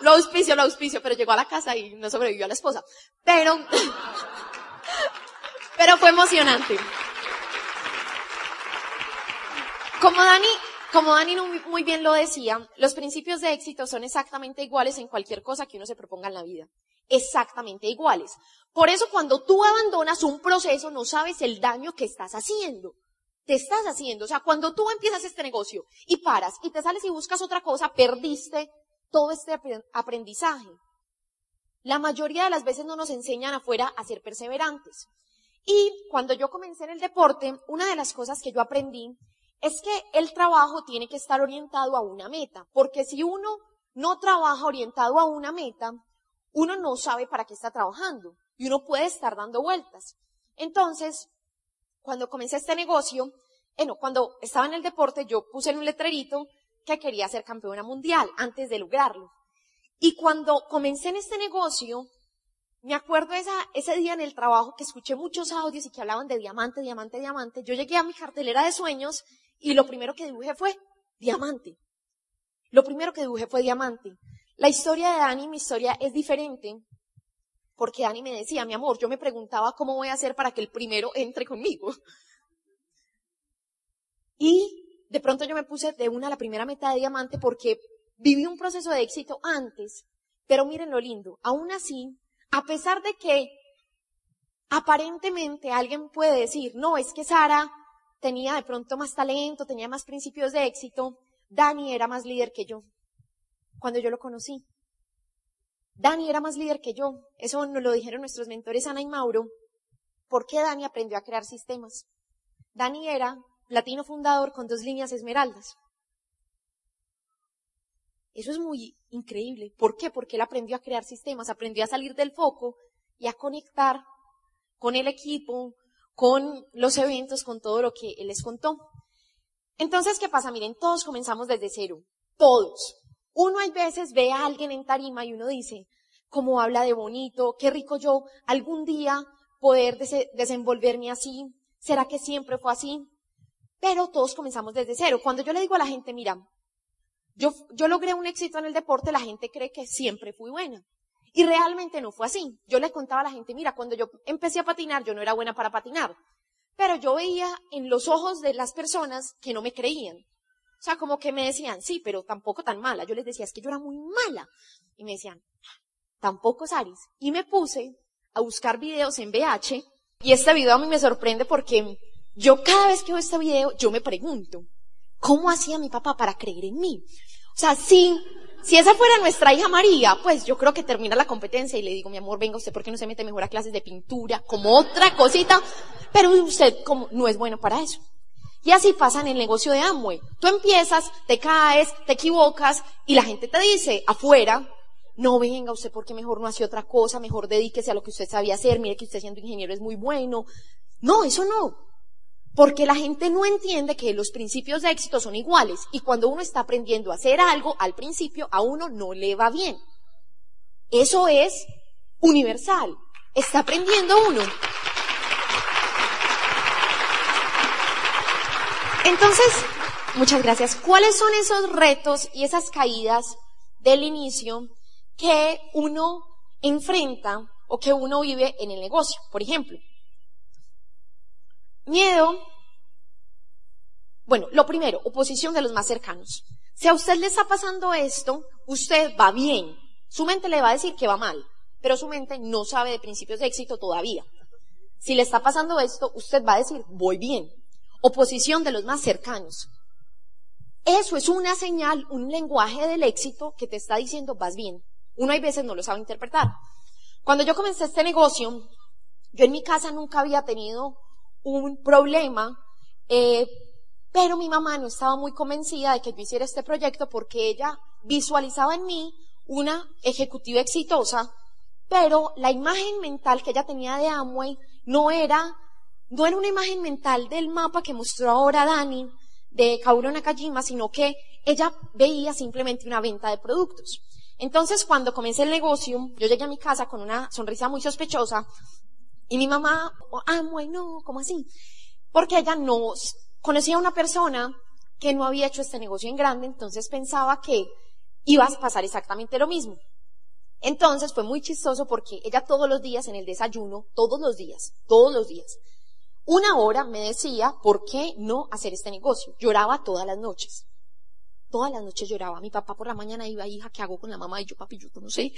lo 0.00 0.12
auspicio, 0.12 0.56
lo 0.56 0.62
auspicio, 0.62 1.02
pero 1.02 1.14
llegó 1.14 1.32
a 1.32 1.36
la 1.36 1.46
casa 1.46 1.76
y 1.76 1.94
no 1.94 2.10
sobrevivió 2.10 2.44
a 2.44 2.48
la 2.48 2.54
esposa. 2.54 2.82
Pero, 3.24 3.56
pero 5.76 5.96
fue 5.96 6.10
emocionante. 6.10 6.76
Como 10.00 10.22
Dani 10.22 10.48
como 10.92 11.14
Dani 11.14 11.36
muy 11.68 11.82
bien 11.82 12.02
lo 12.02 12.12
decía, 12.12 12.68
los 12.76 12.94
principios 12.94 13.40
de 13.40 13.52
éxito 13.52 13.86
son 13.86 14.04
exactamente 14.04 14.62
iguales 14.62 14.98
en 14.98 15.08
cualquier 15.08 15.42
cosa 15.42 15.66
que 15.66 15.76
uno 15.76 15.86
se 15.86 15.96
proponga 15.96 16.28
en 16.28 16.34
la 16.34 16.42
vida. 16.42 16.66
Exactamente 17.08 17.86
iguales. 17.86 18.32
Por 18.72 18.88
eso 18.88 19.06
cuando 19.10 19.42
tú 19.42 19.62
abandonas 19.64 20.22
un 20.22 20.40
proceso 20.40 20.90
no 20.90 21.04
sabes 21.04 21.42
el 21.42 21.60
daño 21.60 21.92
que 21.92 22.04
estás 22.04 22.32
haciendo. 22.32 22.94
Te 23.44 23.54
estás 23.54 23.86
haciendo. 23.86 24.26
O 24.26 24.28
sea, 24.28 24.40
cuando 24.40 24.74
tú 24.74 24.88
empiezas 24.90 25.24
este 25.24 25.42
negocio 25.42 25.84
y 26.06 26.18
paras 26.18 26.54
y 26.62 26.70
te 26.70 26.82
sales 26.82 27.04
y 27.04 27.10
buscas 27.10 27.40
otra 27.40 27.62
cosa, 27.62 27.92
perdiste 27.94 28.70
todo 29.10 29.30
este 29.30 29.58
aprendizaje. 29.92 30.68
La 31.82 31.98
mayoría 31.98 32.44
de 32.44 32.50
las 32.50 32.64
veces 32.64 32.84
no 32.84 32.96
nos 32.96 33.10
enseñan 33.10 33.54
afuera 33.54 33.92
a 33.96 34.04
ser 34.04 34.20
perseverantes. 34.20 35.06
Y 35.64 35.92
cuando 36.10 36.34
yo 36.34 36.48
comencé 36.50 36.84
en 36.84 36.90
el 36.90 37.00
deporte, 37.00 37.54
una 37.68 37.86
de 37.86 37.96
las 37.96 38.12
cosas 38.12 38.40
que 38.42 38.52
yo 38.52 38.60
aprendí 38.60 39.16
es 39.60 39.80
que 39.82 40.18
el 40.18 40.32
trabajo 40.32 40.84
tiene 40.84 41.08
que 41.08 41.16
estar 41.16 41.40
orientado 41.40 41.96
a 41.96 42.00
una 42.00 42.28
meta, 42.28 42.66
porque 42.72 43.04
si 43.04 43.22
uno 43.22 43.58
no 43.94 44.18
trabaja 44.18 44.64
orientado 44.64 45.18
a 45.18 45.24
una 45.24 45.52
meta, 45.52 45.92
uno 46.52 46.76
no 46.76 46.96
sabe 46.96 47.26
para 47.26 47.44
qué 47.44 47.54
está 47.54 47.70
trabajando 47.70 48.34
y 48.56 48.66
uno 48.66 48.84
puede 48.84 49.06
estar 49.06 49.36
dando 49.36 49.62
vueltas. 49.62 50.16
Entonces, 50.56 51.28
cuando 52.00 52.28
comencé 52.28 52.56
este 52.56 52.76
negocio, 52.76 53.32
bueno, 53.76 53.96
cuando 53.96 54.36
estaba 54.40 54.66
en 54.66 54.74
el 54.74 54.82
deporte, 54.82 55.24
yo 55.26 55.44
puse 55.50 55.70
en 55.70 55.78
un 55.78 55.84
letrerito 55.84 56.46
que 56.84 56.98
quería 56.98 57.28
ser 57.28 57.44
campeona 57.44 57.82
mundial 57.82 58.30
antes 58.36 58.68
de 58.70 58.78
lograrlo. 58.78 59.30
Y 60.00 60.14
cuando 60.16 60.64
comencé 60.68 61.08
en 61.08 61.16
este 61.16 61.38
negocio, 61.38 62.06
me 62.82 62.94
acuerdo 62.94 63.34
esa, 63.34 63.52
ese 63.74 63.96
día 63.96 64.14
en 64.14 64.20
el 64.20 64.34
trabajo 64.34 64.74
que 64.76 64.84
escuché 64.84 65.16
muchos 65.16 65.52
audios 65.52 65.86
y 65.86 65.90
que 65.90 66.00
hablaban 66.00 66.28
de 66.28 66.38
diamante, 66.38 66.80
diamante, 66.80 67.18
diamante. 67.18 67.62
Yo 67.64 67.74
llegué 67.74 67.96
a 67.96 68.04
mi 68.04 68.14
cartelera 68.14 68.64
de 68.64 68.72
sueños 68.72 69.24
y 69.60 69.74
lo 69.74 69.86
primero 69.86 70.14
que 70.14 70.26
dibujé 70.26 70.54
fue 70.54 70.76
diamante. 71.18 71.76
Lo 72.70 72.84
primero 72.84 73.12
que 73.12 73.22
dibujé 73.22 73.46
fue 73.46 73.62
diamante. 73.62 74.16
La 74.56 74.68
historia 74.68 75.12
de 75.12 75.18
Dani, 75.18 75.48
mi 75.48 75.56
historia 75.56 75.96
es 76.00 76.12
diferente, 76.12 76.74
porque 77.76 78.02
Dani 78.02 78.22
me 78.22 78.32
decía, 78.32 78.64
mi 78.64 78.74
amor, 78.74 78.98
yo 78.98 79.08
me 79.08 79.18
preguntaba 79.18 79.72
cómo 79.72 79.94
voy 79.94 80.08
a 80.08 80.14
hacer 80.14 80.34
para 80.34 80.50
que 80.50 80.60
el 80.60 80.70
primero 80.70 81.10
entre 81.14 81.44
conmigo. 81.44 81.92
Y 84.40 85.04
de 85.08 85.18
pronto 85.18 85.44
yo 85.44 85.54
me 85.56 85.64
puse 85.64 85.90
de 85.94 86.08
una 86.08 86.28
la 86.28 86.36
primera 86.36 86.64
meta 86.64 86.90
de 86.90 87.00
diamante 87.00 87.38
porque 87.38 87.80
viví 88.18 88.46
un 88.46 88.56
proceso 88.56 88.90
de 88.90 89.02
éxito 89.02 89.40
antes. 89.42 90.04
Pero 90.46 90.64
miren 90.64 90.92
lo 90.92 91.00
lindo, 91.00 91.40
aún 91.42 91.72
así, 91.72 92.16
a 92.52 92.62
pesar 92.62 93.02
de 93.02 93.14
que 93.14 93.48
aparentemente 94.70 95.72
alguien 95.72 96.08
puede 96.08 96.38
decir, 96.38 96.72
no, 96.76 96.96
es 96.96 97.12
que 97.12 97.24
Sara 97.24 97.68
tenía 98.20 98.54
de 98.54 98.62
pronto 98.62 98.96
más 98.96 99.14
talento, 99.14 99.66
tenía 99.66 99.88
más 99.88 100.04
principios 100.04 100.52
de 100.52 100.66
éxito, 100.66 101.18
Dani 101.48 101.94
era 101.94 102.08
más 102.08 102.24
líder 102.24 102.52
que 102.52 102.64
yo, 102.64 102.82
cuando 103.78 103.98
yo 104.00 104.10
lo 104.10 104.18
conocí. 104.18 104.64
Dani 105.94 106.30
era 106.30 106.40
más 106.40 106.56
líder 106.56 106.80
que 106.80 106.94
yo. 106.94 107.20
Eso 107.38 107.66
nos 107.66 107.82
lo 107.82 107.92
dijeron 107.92 108.20
nuestros 108.20 108.46
mentores 108.46 108.86
Ana 108.86 109.00
y 109.00 109.06
Mauro. 109.06 109.48
¿Por 110.28 110.46
qué 110.46 110.60
Dani 110.60 110.84
aprendió 110.84 111.18
a 111.18 111.22
crear 111.22 111.44
sistemas? 111.44 112.06
Dani 112.72 113.08
era 113.08 113.36
latino 113.68 114.04
fundador 114.04 114.52
con 114.52 114.68
dos 114.68 114.82
líneas 114.82 115.10
esmeraldas. 115.10 115.76
Eso 118.32 118.52
es 118.52 118.58
muy 118.58 118.96
increíble. 119.10 119.72
¿Por 119.76 119.96
qué? 119.96 120.10
Porque 120.10 120.36
él 120.36 120.42
aprendió 120.42 120.76
a 120.76 120.80
crear 120.80 121.02
sistemas, 121.02 121.48
aprendió 121.48 121.82
a 121.82 121.88
salir 121.88 122.14
del 122.14 122.30
foco 122.30 122.76
y 123.18 123.26
a 123.26 123.32
conectar 123.32 124.00
con 124.78 124.94
el 124.94 125.08
equipo, 125.08 125.74
con 126.18 126.66
los 126.72 126.98
eventos, 126.98 127.44
con 127.44 127.60
todo 127.60 127.80
lo 127.80 127.92
que 127.92 128.14
él 128.18 128.26
les 128.26 128.42
contó. 128.42 128.76
Entonces, 129.76 130.18
¿qué 130.18 130.28
pasa? 130.28 130.50
Miren, 130.50 130.74
todos 130.74 131.04
comenzamos 131.04 131.46
desde 131.46 131.70
cero. 131.70 132.02
Todos. 132.36 132.96
Uno 133.34 133.60
hay 133.60 133.70
veces 133.70 134.12
ve 134.12 134.32
a 134.32 134.44
alguien 134.44 134.72
en 134.72 134.84
tarima 134.84 135.24
y 135.24 135.32
uno 135.32 135.46
dice, 135.46 135.86
cómo 136.26 136.60
habla 136.60 136.82
de 136.82 136.92
bonito, 136.92 137.54
qué 137.56 137.70
rico 137.70 137.98
yo 137.98 138.24
algún 138.46 138.84
día 138.84 139.22
poder 139.60 139.96
desenvolverme 140.34 141.08
así. 141.12 141.54
¿Será 141.78 142.06
que 142.06 142.18
siempre 142.18 142.58
fue 142.58 142.72
así? 142.72 142.98
Pero 143.78 144.08
todos 144.08 144.34
comenzamos 144.34 144.74
desde 144.74 144.96
cero. 144.96 145.20
Cuando 145.22 145.44
yo 145.44 145.52
le 145.52 145.60
digo 145.60 145.76
a 145.76 145.78
la 145.78 145.86
gente, 145.86 146.12
mira, 146.12 146.36
yo, 147.36 147.52
yo 147.76 147.86
logré 147.86 148.12
un 148.14 148.26
éxito 148.26 148.58
en 148.58 148.64
el 148.64 148.72
deporte, 148.72 149.12
la 149.12 149.20
gente 149.20 149.50
cree 149.50 149.70
que 149.70 149.86
siempre 149.86 150.32
fui 150.32 150.50
buena. 150.50 150.82
Y 151.32 151.44
realmente 151.44 152.00
no 152.00 152.12
fue 152.12 152.26
así. 152.26 152.58
Yo 152.66 152.80
le 152.80 152.90
contaba 152.90 153.20
a 153.20 153.24
la 153.24 153.30
gente, 153.30 153.54
mira, 153.54 153.74
cuando 153.74 153.94
yo 153.94 154.10
empecé 154.26 154.60
a 154.60 154.64
patinar, 154.64 155.04
yo 155.04 155.14
no 155.14 155.22
era 155.22 155.32
buena 155.32 155.54
para 155.54 155.70
patinar. 155.70 156.16
Pero 156.76 156.96
yo 156.96 157.14
veía 157.14 157.48
en 157.70 157.88
los 157.88 158.08
ojos 158.08 158.40
de 158.40 158.54
las 158.54 158.72
personas 158.72 159.34
que 159.40 159.52
no 159.52 159.62
me 159.62 159.72
creían. 159.72 160.16
O 160.16 160.82
sea, 160.82 160.96
como 160.96 161.18
que 161.18 161.32
me 161.32 161.46
decían, 161.46 161.82
sí, 161.82 162.00
pero 162.04 162.22
tampoco 162.22 162.62
tan 162.62 162.80
mala. 162.80 163.04
Yo 163.04 163.14
les 163.14 163.24
decía, 163.24 163.44
es 163.44 163.52
que 163.52 163.60
yo 163.60 163.68
era 163.68 163.78
muy 163.78 163.96
mala. 163.96 164.48
Y 164.96 165.04
me 165.04 165.12
decían, 165.12 165.42
tampoco 166.20 166.66
Saris. 166.66 167.00
Y 167.18 167.32
me 167.32 167.44
puse 167.44 167.96
a 168.34 168.40
buscar 168.40 168.78
videos 168.78 169.18
en 169.18 169.30
VH. 169.30 169.82
Y 170.20 170.32
este 170.32 170.54
video 170.54 170.74
a 170.74 170.78
mí 170.78 170.86
me 170.86 170.98
sorprende 170.98 171.44
porque 171.44 171.98
yo 172.34 172.62
cada 172.62 172.88
vez 172.88 173.02
que 173.02 173.12
veo 173.12 173.18
este 173.18 173.38
video, 173.38 173.76
yo 173.76 173.90
me 173.90 174.00
pregunto, 174.00 174.62
¿cómo 175.18 175.50
hacía 175.50 175.78
mi 175.78 175.88
papá 175.88 176.16
para 176.16 176.38
creer 176.38 176.66
en 176.66 176.76
mí? 176.76 177.02
O 177.52 177.58
sea, 177.58 177.74
si, 177.74 178.16
si 178.62 178.76
esa 178.76 178.94
fuera 178.94 179.18
nuestra 179.18 179.52
hija 179.52 179.68
María, 179.68 180.18
pues 180.22 180.44
yo 180.44 180.58
creo 180.58 180.74
que 180.74 180.82
termina 180.82 181.16
la 181.16 181.26
competencia 181.26 181.78
y 181.78 181.82
le 181.82 181.90
digo, 181.90 182.10
mi 182.10 182.16
amor, 182.16 182.38
venga 182.38 182.56
usted, 182.56 182.72
¿por 182.72 182.82
qué 182.82 182.90
no 182.90 182.98
se 182.98 183.06
mete 183.06 183.24
mejor 183.24 183.42
a 183.42 183.48
clases 183.48 183.72
de 183.72 183.80
pintura? 183.80 184.42
Como 184.46 184.76
otra 184.76 185.14
cosita. 185.16 185.60
Pero 186.12 186.30
usted 186.30 186.82
como, 186.84 187.08
no 187.12 187.28
es 187.28 187.36
bueno 187.36 187.58
para 187.58 187.80
eso. 187.80 188.00
Y 188.64 188.72
así 188.72 188.92
pasa 188.92 189.20
en 189.20 189.28
el 189.28 189.38
negocio 189.38 189.72
de 189.72 189.80
Amway. 189.80 190.20
Tú 190.40 190.48
empiezas, 190.48 191.10
te 191.26 191.38
caes, 191.38 191.88
te 192.06 192.12
equivocas 192.12 192.82
y 193.06 193.14
la 193.14 193.22
gente 193.22 193.48
te 193.48 193.58
dice 193.60 194.02
afuera, 194.06 194.68
no 195.16 195.38
venga 195.38 195.72
usted 195.72 195.90
porque 195.90 196.14
mejor 196.14 196.40
no 196.40 196.46
hace 196.46 196.64
otra 196.64 196.82
cosa, 196.82 197.20
mejor 197.20 197.48
dedíquese 197.48 197.90
a 197.90 197.94
lo 197.94 198.02
que 198.02 198.10
usted 198.10 198.28
sabía 198.28 198.54
hacer, 198.54 198.78
mire 198.78 198.96
que 198.96 199.04
usted 199.04 199.20
siendo 199.20 199.40
ingeniero 199.40 199.72
es 199.72 199.80
muy 199.80 199.96
bueno. 199.96 200.44
No, 201.00 201.24
eso 201.24 201.44
no. 201.44 201.76
Porque 202.58 202.86
la 202.86 202.96
gente 202.96 203.30
no 203.30 203.44
entiende 203.44 203.94
que 203.94 204.12
los 204.14 204.32
principios 204.32 204.82
de 204.82 204.90
éxito 204.90 205.20
son 205.20 205.36
iguales 205.36 205.78
y 205.92 206.00
cuando 206.00 206.26
uno 206.26 206.42
está 206.42 206.58
aprendiendo 206.58 207.12
a 207.12 207.14
hacer 207.14 207.40
algo, 207.40 207.76
al 207.78 207.94
principio 207.94 208.48
a 208.50 208.62
uno 208.62 208.88
no 208.88 209.14
le 209.14 209.36
va 209.36 209.48
bien. 209.48 209.78
Eso 210.90 211.28
es 211.28 211.52
universal. 212.18 212.98
Está 213.32 213.60
aprendiendo 213.60 214.16
uno. 214.26 214.40
Entonces, 219.04 219.64
muchas 220.16 220.42
gracias. 220.42 220.74
¿Cuáles 220.74 221.16
son 221.16 221.32
esos 221.34 221.70
retos 221.70 222.28
y 222.34 222.42
esas 222.42 222.70
caídas 222.70 223.36
del 223.78 224.02
inicio 224.02 224.62
que 225.16 225.60
uno 225.74 226.24
enfrenta 226.60 227.38
o 227.68 227.78
que 227.78 227.92
uno 227.92 228.22
vive 228.22 228.56
en 228.58 228.72
el 228.72 228.80
negocio. 228.80 229.20
Por 229.30 229.42
ejemplo, 229.42 229.78
miedo. 231.88 232.38
Bueno, 234.24 234.48
lo 234.52 234.66
primero, 234.66 235.00
oposición 235.04 235.54
de 235.54 235.62
los 235.62 235.72
más 235.72 235.86
cercanos. 235.86 236.44
Si 236.74 236.86
a 236.86 236.94
usted 236.94 237.16
le 237.16 237.26
está 237.26 237.48
pasando 237.48 237.92
esto, 237.94 238.44
usted 238.66 239.16
va 239.18 239.32
bien. 239.32 239.76
Su 240.08 240.24
mente 240.24 240.48
le 240.48 240.60
va 240.60 240.70
a 240.70 240.74
decir 240.74 240.94
que 240.94 241.08
va 241.08 241.16
mal, 241.16 241.44
pero 241.80 241.96
su 241.96 242.08
mente 242.08 242.38
no 242.38 242.64
sabe 242.64 242.90
de 242.90 242.98
principios 242.98 243.40
de 243.40 243.46
éxito 243.46 243.78
todavía. 243.78 244.24
Si 244.98 245.14
le 245.14 245.22
está 245.22 245.40
pasando 245.40 245.78
esto, 245.80 246.10
usted 246.14 246.44
va 246.44 246.54
a 246.54 246.58
decir, 246.58 246.82
voy 246.88 247.18
bien. 247.18 247.50
Oposición 248.02 248.64
de 248.64 248.72
los 248.72 248.84
más 248.84 249.00
cercanos. 249.00 249.68
Eso 250.84 251.16
es 251.16 251.28
una 251.28 251.54
señal, 251.54 252.06
un 252.10 252.28
lenguaje 252.28 252.86
del 252.86 253.02
éxito 253.02 253.54
que 253.58 253.66
te 253.66 253.76
está 253.76 253.96
diciendo, 253.96 254.34
vas 254.34 254.54
bien. 254.54 254.82
Uno 255.16 255.32
hay 255.32 255.40
veces 255.40 255.64
no 255.64 255.74
lo 255.74 255.82
sabe 255.82 256.00
interpretar. 256.00 256.48
Cuando 257.24 257.44
yo 257.44 257.54
comencé 257.54 257.84
este 257.84 258.04
negocio, 258.04 258.68
yo 259.32 259.44
en 259.44 259.52
mi 259.52 259.62
casa 259.62 259.90
nunca 259.90 260.20
había 260.20 260.42
tenido 260.42 260.96
un 261.56 261.82
problema, 261.82 262.58
eh, 263.08 263.46
pero 264.12 264.36
mi 264.36 264.48
mamá 264.48 264.78
no 264.78 264.88
estaba 264.88 265.16
muy 265.16 265.32
convencida 265.32 265.92
de 265.92 266.00
que 266.00 266.12
yo 266.12 266.18
hiciera 266.18 266.44
este 266.44 266.62
proyecto 266.62 267.08
porque 267.08 267.48
ella 267.48 267.78
visualizaba 268.02 268.74
en 268.74 268.84
mí 268.84 269.14
una 269.46 269.88
ejecutiva 270.02 270.60
exitosa, 270.60 271.32
pero 271.88 272.32
la 272.36 272.50
imagen 272.50 273.00
mental 273.00 273.42
que 273.42 273.50
ella 273.50 273.64
tenía 273.64 273.96
de 273.96 274.08
Amway 274.08 274.58
no 274.84 275.10
era, 275.10 275.54
no 276.10 276.26
era 276.26 276.36
una 276.36 276.48
imagen 276.48 276.82
mental 276.82 277.28
del 277.28 277.48
mapa 277.48 277.82
que 277.82 277.94
mostró 277.94 278.30
ahora 278.30 278.66
Dani 278.66 279.10
de 279.50 279.80
Kaoru 279.82 280.10
Nakajima, 280.10 280.62
sino 280.62 280.90
que 280.90 281.14
ella 281.44 281.72
veía 281.94 282.34
simplemente 282.34 282.86
una 282.86 283.00
venta 283.00 283.30
de 283.30 283.38
productos. 283.38 284.00
Entonces, 284.38 284.84
cuando 284.84 285.14
comencé 285.14 285.42
el 285.42 285.50
negocio, 285.50 286.10
yo 286.16 286.26
llegué 286.28 286.44
a 286.44 286.48
mi 286.48 286.58
casa 286.58 286.86
con 286.86 287.00
una 287.00 287.28
sonrisa 287.30 287.68
muy 287.68 287.80
sospechosa 287.80 288.46
y 289.28 289.38
mi 289.38 289.48
mamá, 289.48 289.92
ah, 290.26 290.42
bueno, 290.50 291.00
¿cómo 291.04 291.20
así? 291.20 291.46
Porque 292.10 292.38
ella 292.38 292.54
no 292.54 292.94
conocía 293.40 293.76
a 293.76 293.78
una 293.78 293.92
persona 293.92 294.54
que 294.98 295.14
no 295.14 295.24
había 295.24 295.46
hecho 295.46 295.62
este 295.62 295.78
negocio 295.78 296.08
en 296.08 296.16
grande, 296.16 296.46
entonces 296.46 296.88
pensaba 296.88 297.40
que 297.40 297.66
iba 298.24 298.44
a 298.44 298.60
pasar 298.60 298.84
exactamente 298.84 299.38
lo 299.38 299.46
mismo. 299.46 299.78
Entonces 300.60 301.12
fue 301.12 301.22
muy 301.22 301.40
chistoso 301.40 301.86
porque 301.86 302.20
ella 302.24 302.44
todos 302.44 302.68
los 302.68 302.82
días 302.82 303.06
en 303.06 303.14
el 303.14 303.24
desayuno, 303.24 303.86
todos 303.94 304.18
los 304.20 304.36
días, 304.36 304.72
todos 304.86 305.14
los 305.14 305.28
días, 305.28 305.58
una 306.30 306.58
hora 306.58 306.84
me 306.84 307.00
decía 307.00 307.54
por 307.62 307.84
qué 307.84 308.14
no 308.18 308.48
hacer 308.50 308.74
este 308.74 308.90
negocio. 308.90 309.34
Lloraba 309.38 309.82
todas 309.82 310.06
las 310.06 310.18
noches. 310.18 310.66
Todas 311.50 311.72
las 311.72 311.82
noches 311.82 312.06
lloraba. 312.06 312.38
Mi 312.42 312.50
papá 312.50 312.74
por 312.74 312.86
la 312.86 312.92
mañana 312.92 313.26
iba, 313.26 313.46
hija, 313.46 313.70
¿qué 313.70 313.80
hago 313.80 313.98
con 313.98 314.10
la 314.10 314.18
mamá? 314.18 314.42
Y 314.42 314.44
yo, 314.44 314.54
papi, 314.54 314.76
yo 314.76 314.88
no 315.00 315.08
sé. 315.08 315.32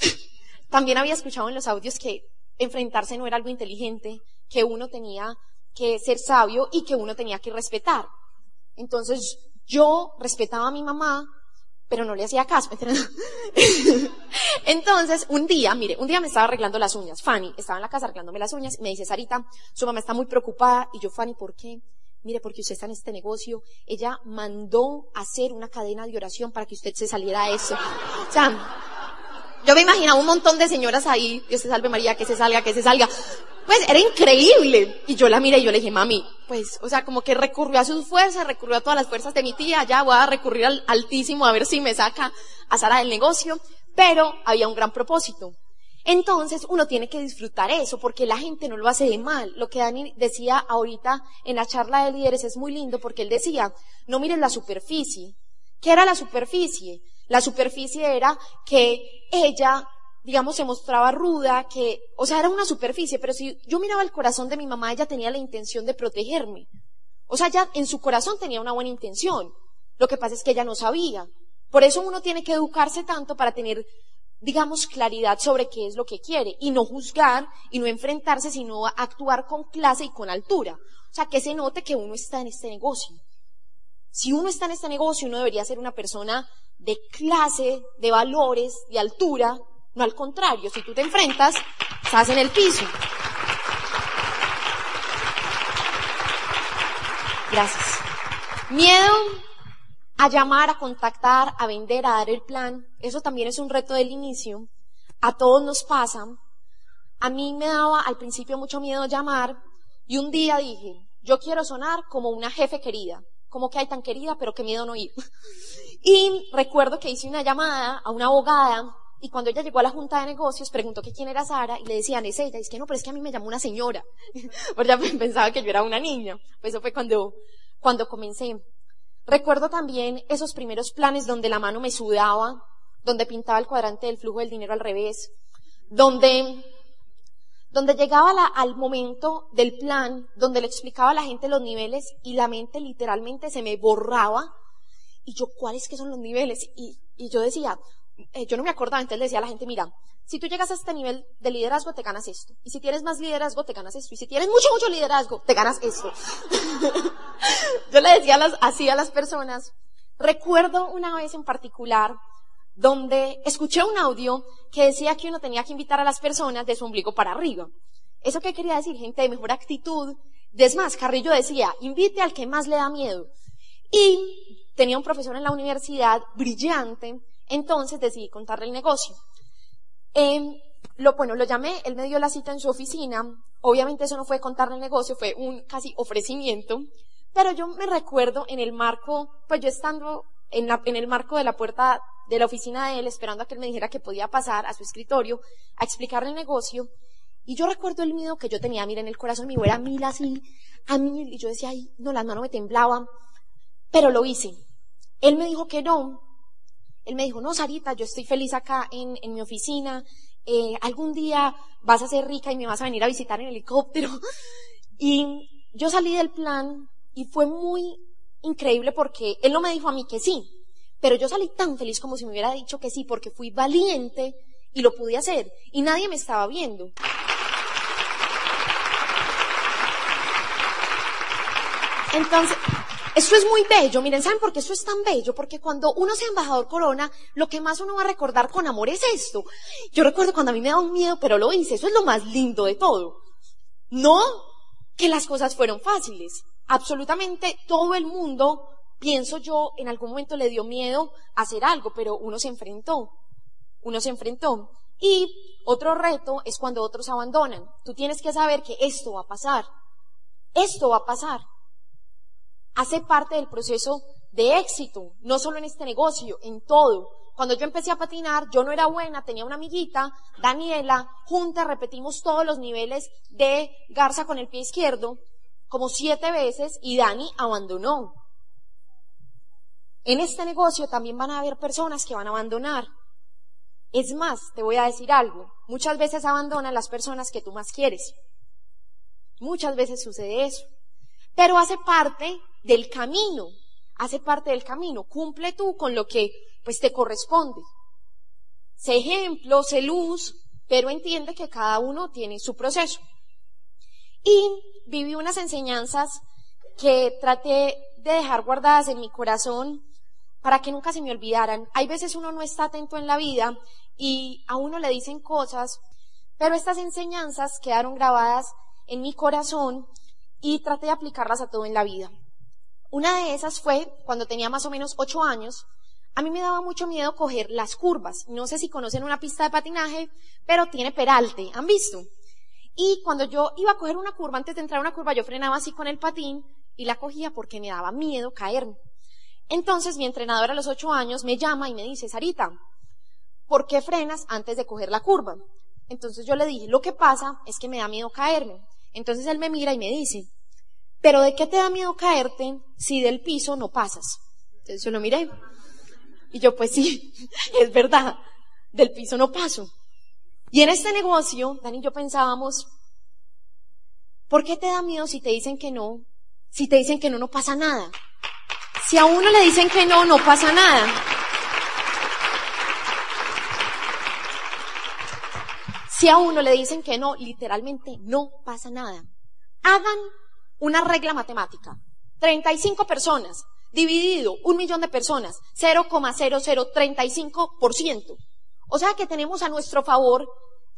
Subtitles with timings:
[0.70, 2.22] También había escuchado en los audios que
[2.58, 5.34] enfrentarse no era algo inteligente, que uno tenía
[5.74, 8.06] que ser sabio y que uno tenía que respetar.
[8.76, 11.26] Entonces, yo respetaba a mi mamá,
[11.88, 12.70] pero no le hacía caso.
[14.66, 17.22] Entonces, un día, mire, un día me estaba arreglando las uñas.
[17.22, 20.14] Fanny estaba en la casa arreglándome las uñas y me dice, Sarita, su mamá está
[20.14, 20.88] muy preocupada.
[20.92, 21.80] Y yo, Fanny, ¿por qué?
[22.26, 26.66] mire, porque usted está en este negocio, ella mandó hacer una cadena de oración para
[26.66, 27.76] que usted se saliera a eso.
[28.28, 28.95] O sea,
[29.66, 32.62] yo me imaginaba un montón de señoras ahí, Dios se salve María, que se salga,
[32.62, 33.08] que se salga.
[33.66, 35.02] Pues era increíble.
[35.08, 37.80] Y yo la miré y yo le dije, mami, pues, o sea, como que recurrió
[37.80, 40.66] a sus fuerzas, recurrió a todas las fuerzas de mi tía, ya voy a recurrir
[40.66, 42.32] al altísimo a ver si me saca
[42.68, 43.58] a Sara del negocio.
[43.96, 45.52] Pero había un gran propósito.
[46.04, 49.52] Entonces uno tiene que disfrutar eso porque la gente no lo hace de mal.
[49.56, 53.28] Lo que Dani decía ahorita en la charla de líderes es muy lindo porque él
[53.28, 53.72] decía,
[54.06, 55.34] no miren la superficie.
[55.80, 57.00] ¿Qué era la superficie?
[57.28, 59.88] La superficie era que ella,
[60.22, 64.12] digamos, se mostraba ruda, que, o sea, era una superficie, pero si yo miraba el
[64.12, 66.68] corazón de mi mamá, ella tenía la intención de protegerme.
[67.26, 69.52] O sea, ya en su corazón tenía una buena intención.
[69.98, 71.26] Lo que pasa es que ella no sabía.
[71.70, 73.84] Por eso uno tiene que educarse tanto para tener
[74.40, 78.86] digamos, claridad sobre qué es lo que quiere y no juzgar y no enfrentarse, sino
[78.86, 80.74] actuar con clase y con altura.
[80.74, 83.16] O sea, que se note que uno está en este negocio.
[84.10, 88.74] Si uno está en este negocio, uno debería ser una persona de clase, de valores,
[88.90, 89.58] de altura,
[89.94, 91.54] no al contrario, si tú te enfrentas,
[92.04, 92.84] estás en el piso.
[97.50, 97.98] Gracias.
[98.70, 99.12] Miedo
[100.18, 102.86] a llamar, a contactar, a vender, a dar el plan.
[102.98, 104.68] Eso también es un reto del inicio.
[105.20, 106.26] A todos nos pasa.
[107.20, 109.56] A mí me daba al principio mucho miedo llamar
[110.06, 113.22] y un día dije, yo quiero sonar como una jefe querida.
[113.48, 115.12] Como que hay tan querida, pero qué miedo no ir.
[116.02, 119.90] Y recuerdo que hice una llamada a una abogada y cuando ella llegó a la
[119.90, 122.58] junta de negocios preguntó que quién era Sara y le decían, es ella.
[122.58, 124.04] Y es que no, pero es que a mí me llamó una señora.
[124.76, 126.38] Porque pensaba que yo era una niña.
[126.60, 127.34] Pues eso fue cuando,
[127.80, 128.60] cuando comencé.
[129.26, 132.62] Recuerdo también esos primeros planes donde la mano me sudaba,
[133.02, 135.32] donde pintaba el cuadrante del flujo del dinero al revés,
[135.88, 136.64] donde,
[137.70, 142.34] donde llegaba al momento del plan, donde le explicaba a la gente los niveles y
[142.34, 144.54] la mente literalmente se me borraba.
[145.26, 146.70] Y yo, ¿cuáles que son los niveles?
[146.76, 147.78] Y, y yo decía,
[148.32, 149.92] eh, yo no me acordaba, entonces le decía a la gente, mira,
[150.24, 152.54] si tú llegas a este nivel de liderazgo, te ganas esto.
[152.64, 154.14] Y si tienes más liderazgo, te ganas esto.
[154.14, 156.12] Y si tienes mucho, mucho liderazgo, te ganas esto.
[157.92, 159.72] yo le decía así a las personas.
[160.18, 162.16] Recuerdo una vez en particular
[162.74, 166.76] donde escuché un audio que decía que uno tenía que invitar a las personas de
[166.76, 167.68] su ombligo para arriba.
[168.22, 168.96] ¿Eso qué quería decir?
[168.96, 170.16] Gente de mejor actitud.
[170.56, 173.28] Es más, Carrillo decía, invite al que más le da miedo.
[173.90, 177.18] Y tenía un profesor en la universidad brillante,
[177.48, 179.16] entonces decidí contarle el negocio.
[180.14, 180.62] Eh,
[180.98, 183.24] lo, bueno, lo llamé, él me dio la cita en su oficina.
[183.62, 186.80] Obviamente eso no fue contarle el negocio, fue un casi ofrecimiento.
[187.32, 191.36] Pero yo me recuerdo en el marco, pues yo estando en, la, en el marco
[191.36, 194.00] de la puerta de la oficina de él, esperando a que él me dijera que
[194.00, 195.40] podía pasar a su escritorio
[195.76, 196.88] a explicarle el negocio.
[197.44, 200.02] Y yo recuerdo el miedo que yo tenía, mira, en el corazón mío era mil
[200.02, 200.42] así,
[200.86, 203.06] a mil, y yo decía, ay, no, las manos me temblaban,
[203.90, 204.65] pero lo hice.
[205.20, 206.22] Él me dijo que no.
[207.04, 210.04] Él me dijo, no, Sarita, yo estoy feliz acá en, mi oficina,
[210.44, 213.48] eh, algún día vas a ser rica y me vas a venir a visitar en
[213.48, 214.10] helicóptero.
[214.98, 217.98] Y yo salí del plan y fue muy
[218.40, 220.48] increíble porque él no me dijo a mí que sí,
[221.00, 224.34] pero yo salí tan feliz como si me hubiera dicho que sí, porque fui valiente
[224.72, 225.52] y lo pude hacer.
[225.72, 226.90] Y nadie me estaba viendo.
[232.14, 232.56] Entonces,
[233.16, 234.02] esto es muy bello.
[234.02, 235.34] Miren, ¿saben por qué esto es tan bello?
[235.34, 238.90] Porque cuando uno sea embajador corona, lo que más uno va a recordar con amor
[238.90, 239.42] es esto.
[239.90, 241.76] Yo recuerdo cuando a mí me daba un miedo, pero lo hice.
[241.76, 243.22] Eso es lo más lindo de todo.
[243.88, 244.20] No
[244.96, 246.44] que las cosas fueron fáciles.
[246.66, 248.68] Absolutamente todo el mundo
[248.98, 253.12] pienso yo, en algún momento le dio miedo hacer algo, pero uno se enfrentó.
[253.80, 254.72] Uno se enfrentó.
[254.98, 257.64] Y otro reto es cuando otros abandonan.
[257.82, 259.64] Tú tienes que saber que esto va a pasar.
[260.52, 261.40] Esto va a pasar.
[262.76, 264.02] Hace parte del proceso
[264.32, 267.08] de éxito, no solo en este negocio, en todo.
[267.34, 270.10] Cuando yo empecé a patinar, yo no era buena, tenía una amiguita,
[270.42, 275.18] Daniela, juntas repetimos todos los niveles de garza con el pie izquierdo,
[275.68, 278.12] como siete veces, y Dani abandonó.
[280.04, 282.86] En este negocio también van a haber personas que van a abandonar.
[283.92, 285.50] Es más, te voy a decir algo.
[285.66, 288.14] Muchas veces abandonan las personas que tú más quieres.
[289.40, 290.62] Muchas veces sucede eso.
[291.36, 293.46] Pero hace parte del camino.
[293.94, 295.04] Hace parte del camino.
[295.04, 296.32] Cumple tú con lo que
[296.64, 297.60] pues te corresponde.
[298.74, 300.34] Sé ejemplo, sé luz,
[300.66, 303.00] pero entiende que cada uno tiene su proceso.
[304.24, 306.20] Y viví unas enseñanzas
[306.76, 309.82] que traté de dejar guardadas en mi corazón
[310.42, 311.68] para que nunca se me olvidaran.
[311.74, 313.56] Hay veces uno no está atento en la vida
[313.96, 315.78] y a uno le dicen cosas,
[316.38, 318.46] pero estas enseñanzas quedaron grabadas
[318.86, 319.86] en mi corazón
[320.48, 322.08] y traté de aplicarlas a todo en la vida.
[322.92, 325.66] Una de esas fue cuando tenía más o menos ocho años.
[326.14, 328.26] A mí me daba mucho miedo coger las curvas.
[328.28, 330.08] No sé si conocen una pista de patinaje,
[330.46, 331.50] pero tiene peralte.
[331.52, 332.00] ¿Han visto?
[332.76, 335.24] Y cuando yo iba a coger una curva, antes de entrar a una curva, yo
[335.24, 336.44] frenaba así con el patín
[336.76, 338.76] y la cogía porque me daba miedo caerme.
[339.48, 342.52] Entonces mi entrenador a los ocho años me llama y me dice, Sarita,
[343.48, 345.34] ¿por qué frenas antes de coger la curva?
[345.88, 348.60] Entonces yo le dije, lo que pasa es que me da miedo caerme.
[348.92, 350.30] Entonces él me mira y me dice,
[351.06, 354.18] pero ¿de qué te da miedo caerte si del piso no pasas?
[354.54, 355.30] Entonces yo lo miré.
[356.32, 357.14] Y yo, pues sí,
[357.60, 358.16] es verdad,
[358.72, 359.70] del piso no paso.
[360.50, 362.66] Y en este negocio, Dani y yo pensábamos,
[364.26, 366.00] ¿por qué te da miedo si te dicen que no?
[366.50, 367.88] Si te dicen que no, no pasa nada.
[368.88, 370.88] Si a uno le dicen que no, no pasa nada.
[375.88, 379.04] Si a uno le dicen que no, literalmente no pasa nada.
[379.62, 379.98] Hagan
[380.58, 381.76] una regla matemática.
[382.20, 388.16] 35 personas dividido un millón de personas, 0,0035%.
[388.68, 390.28] O sea que tenemos a nuestro favor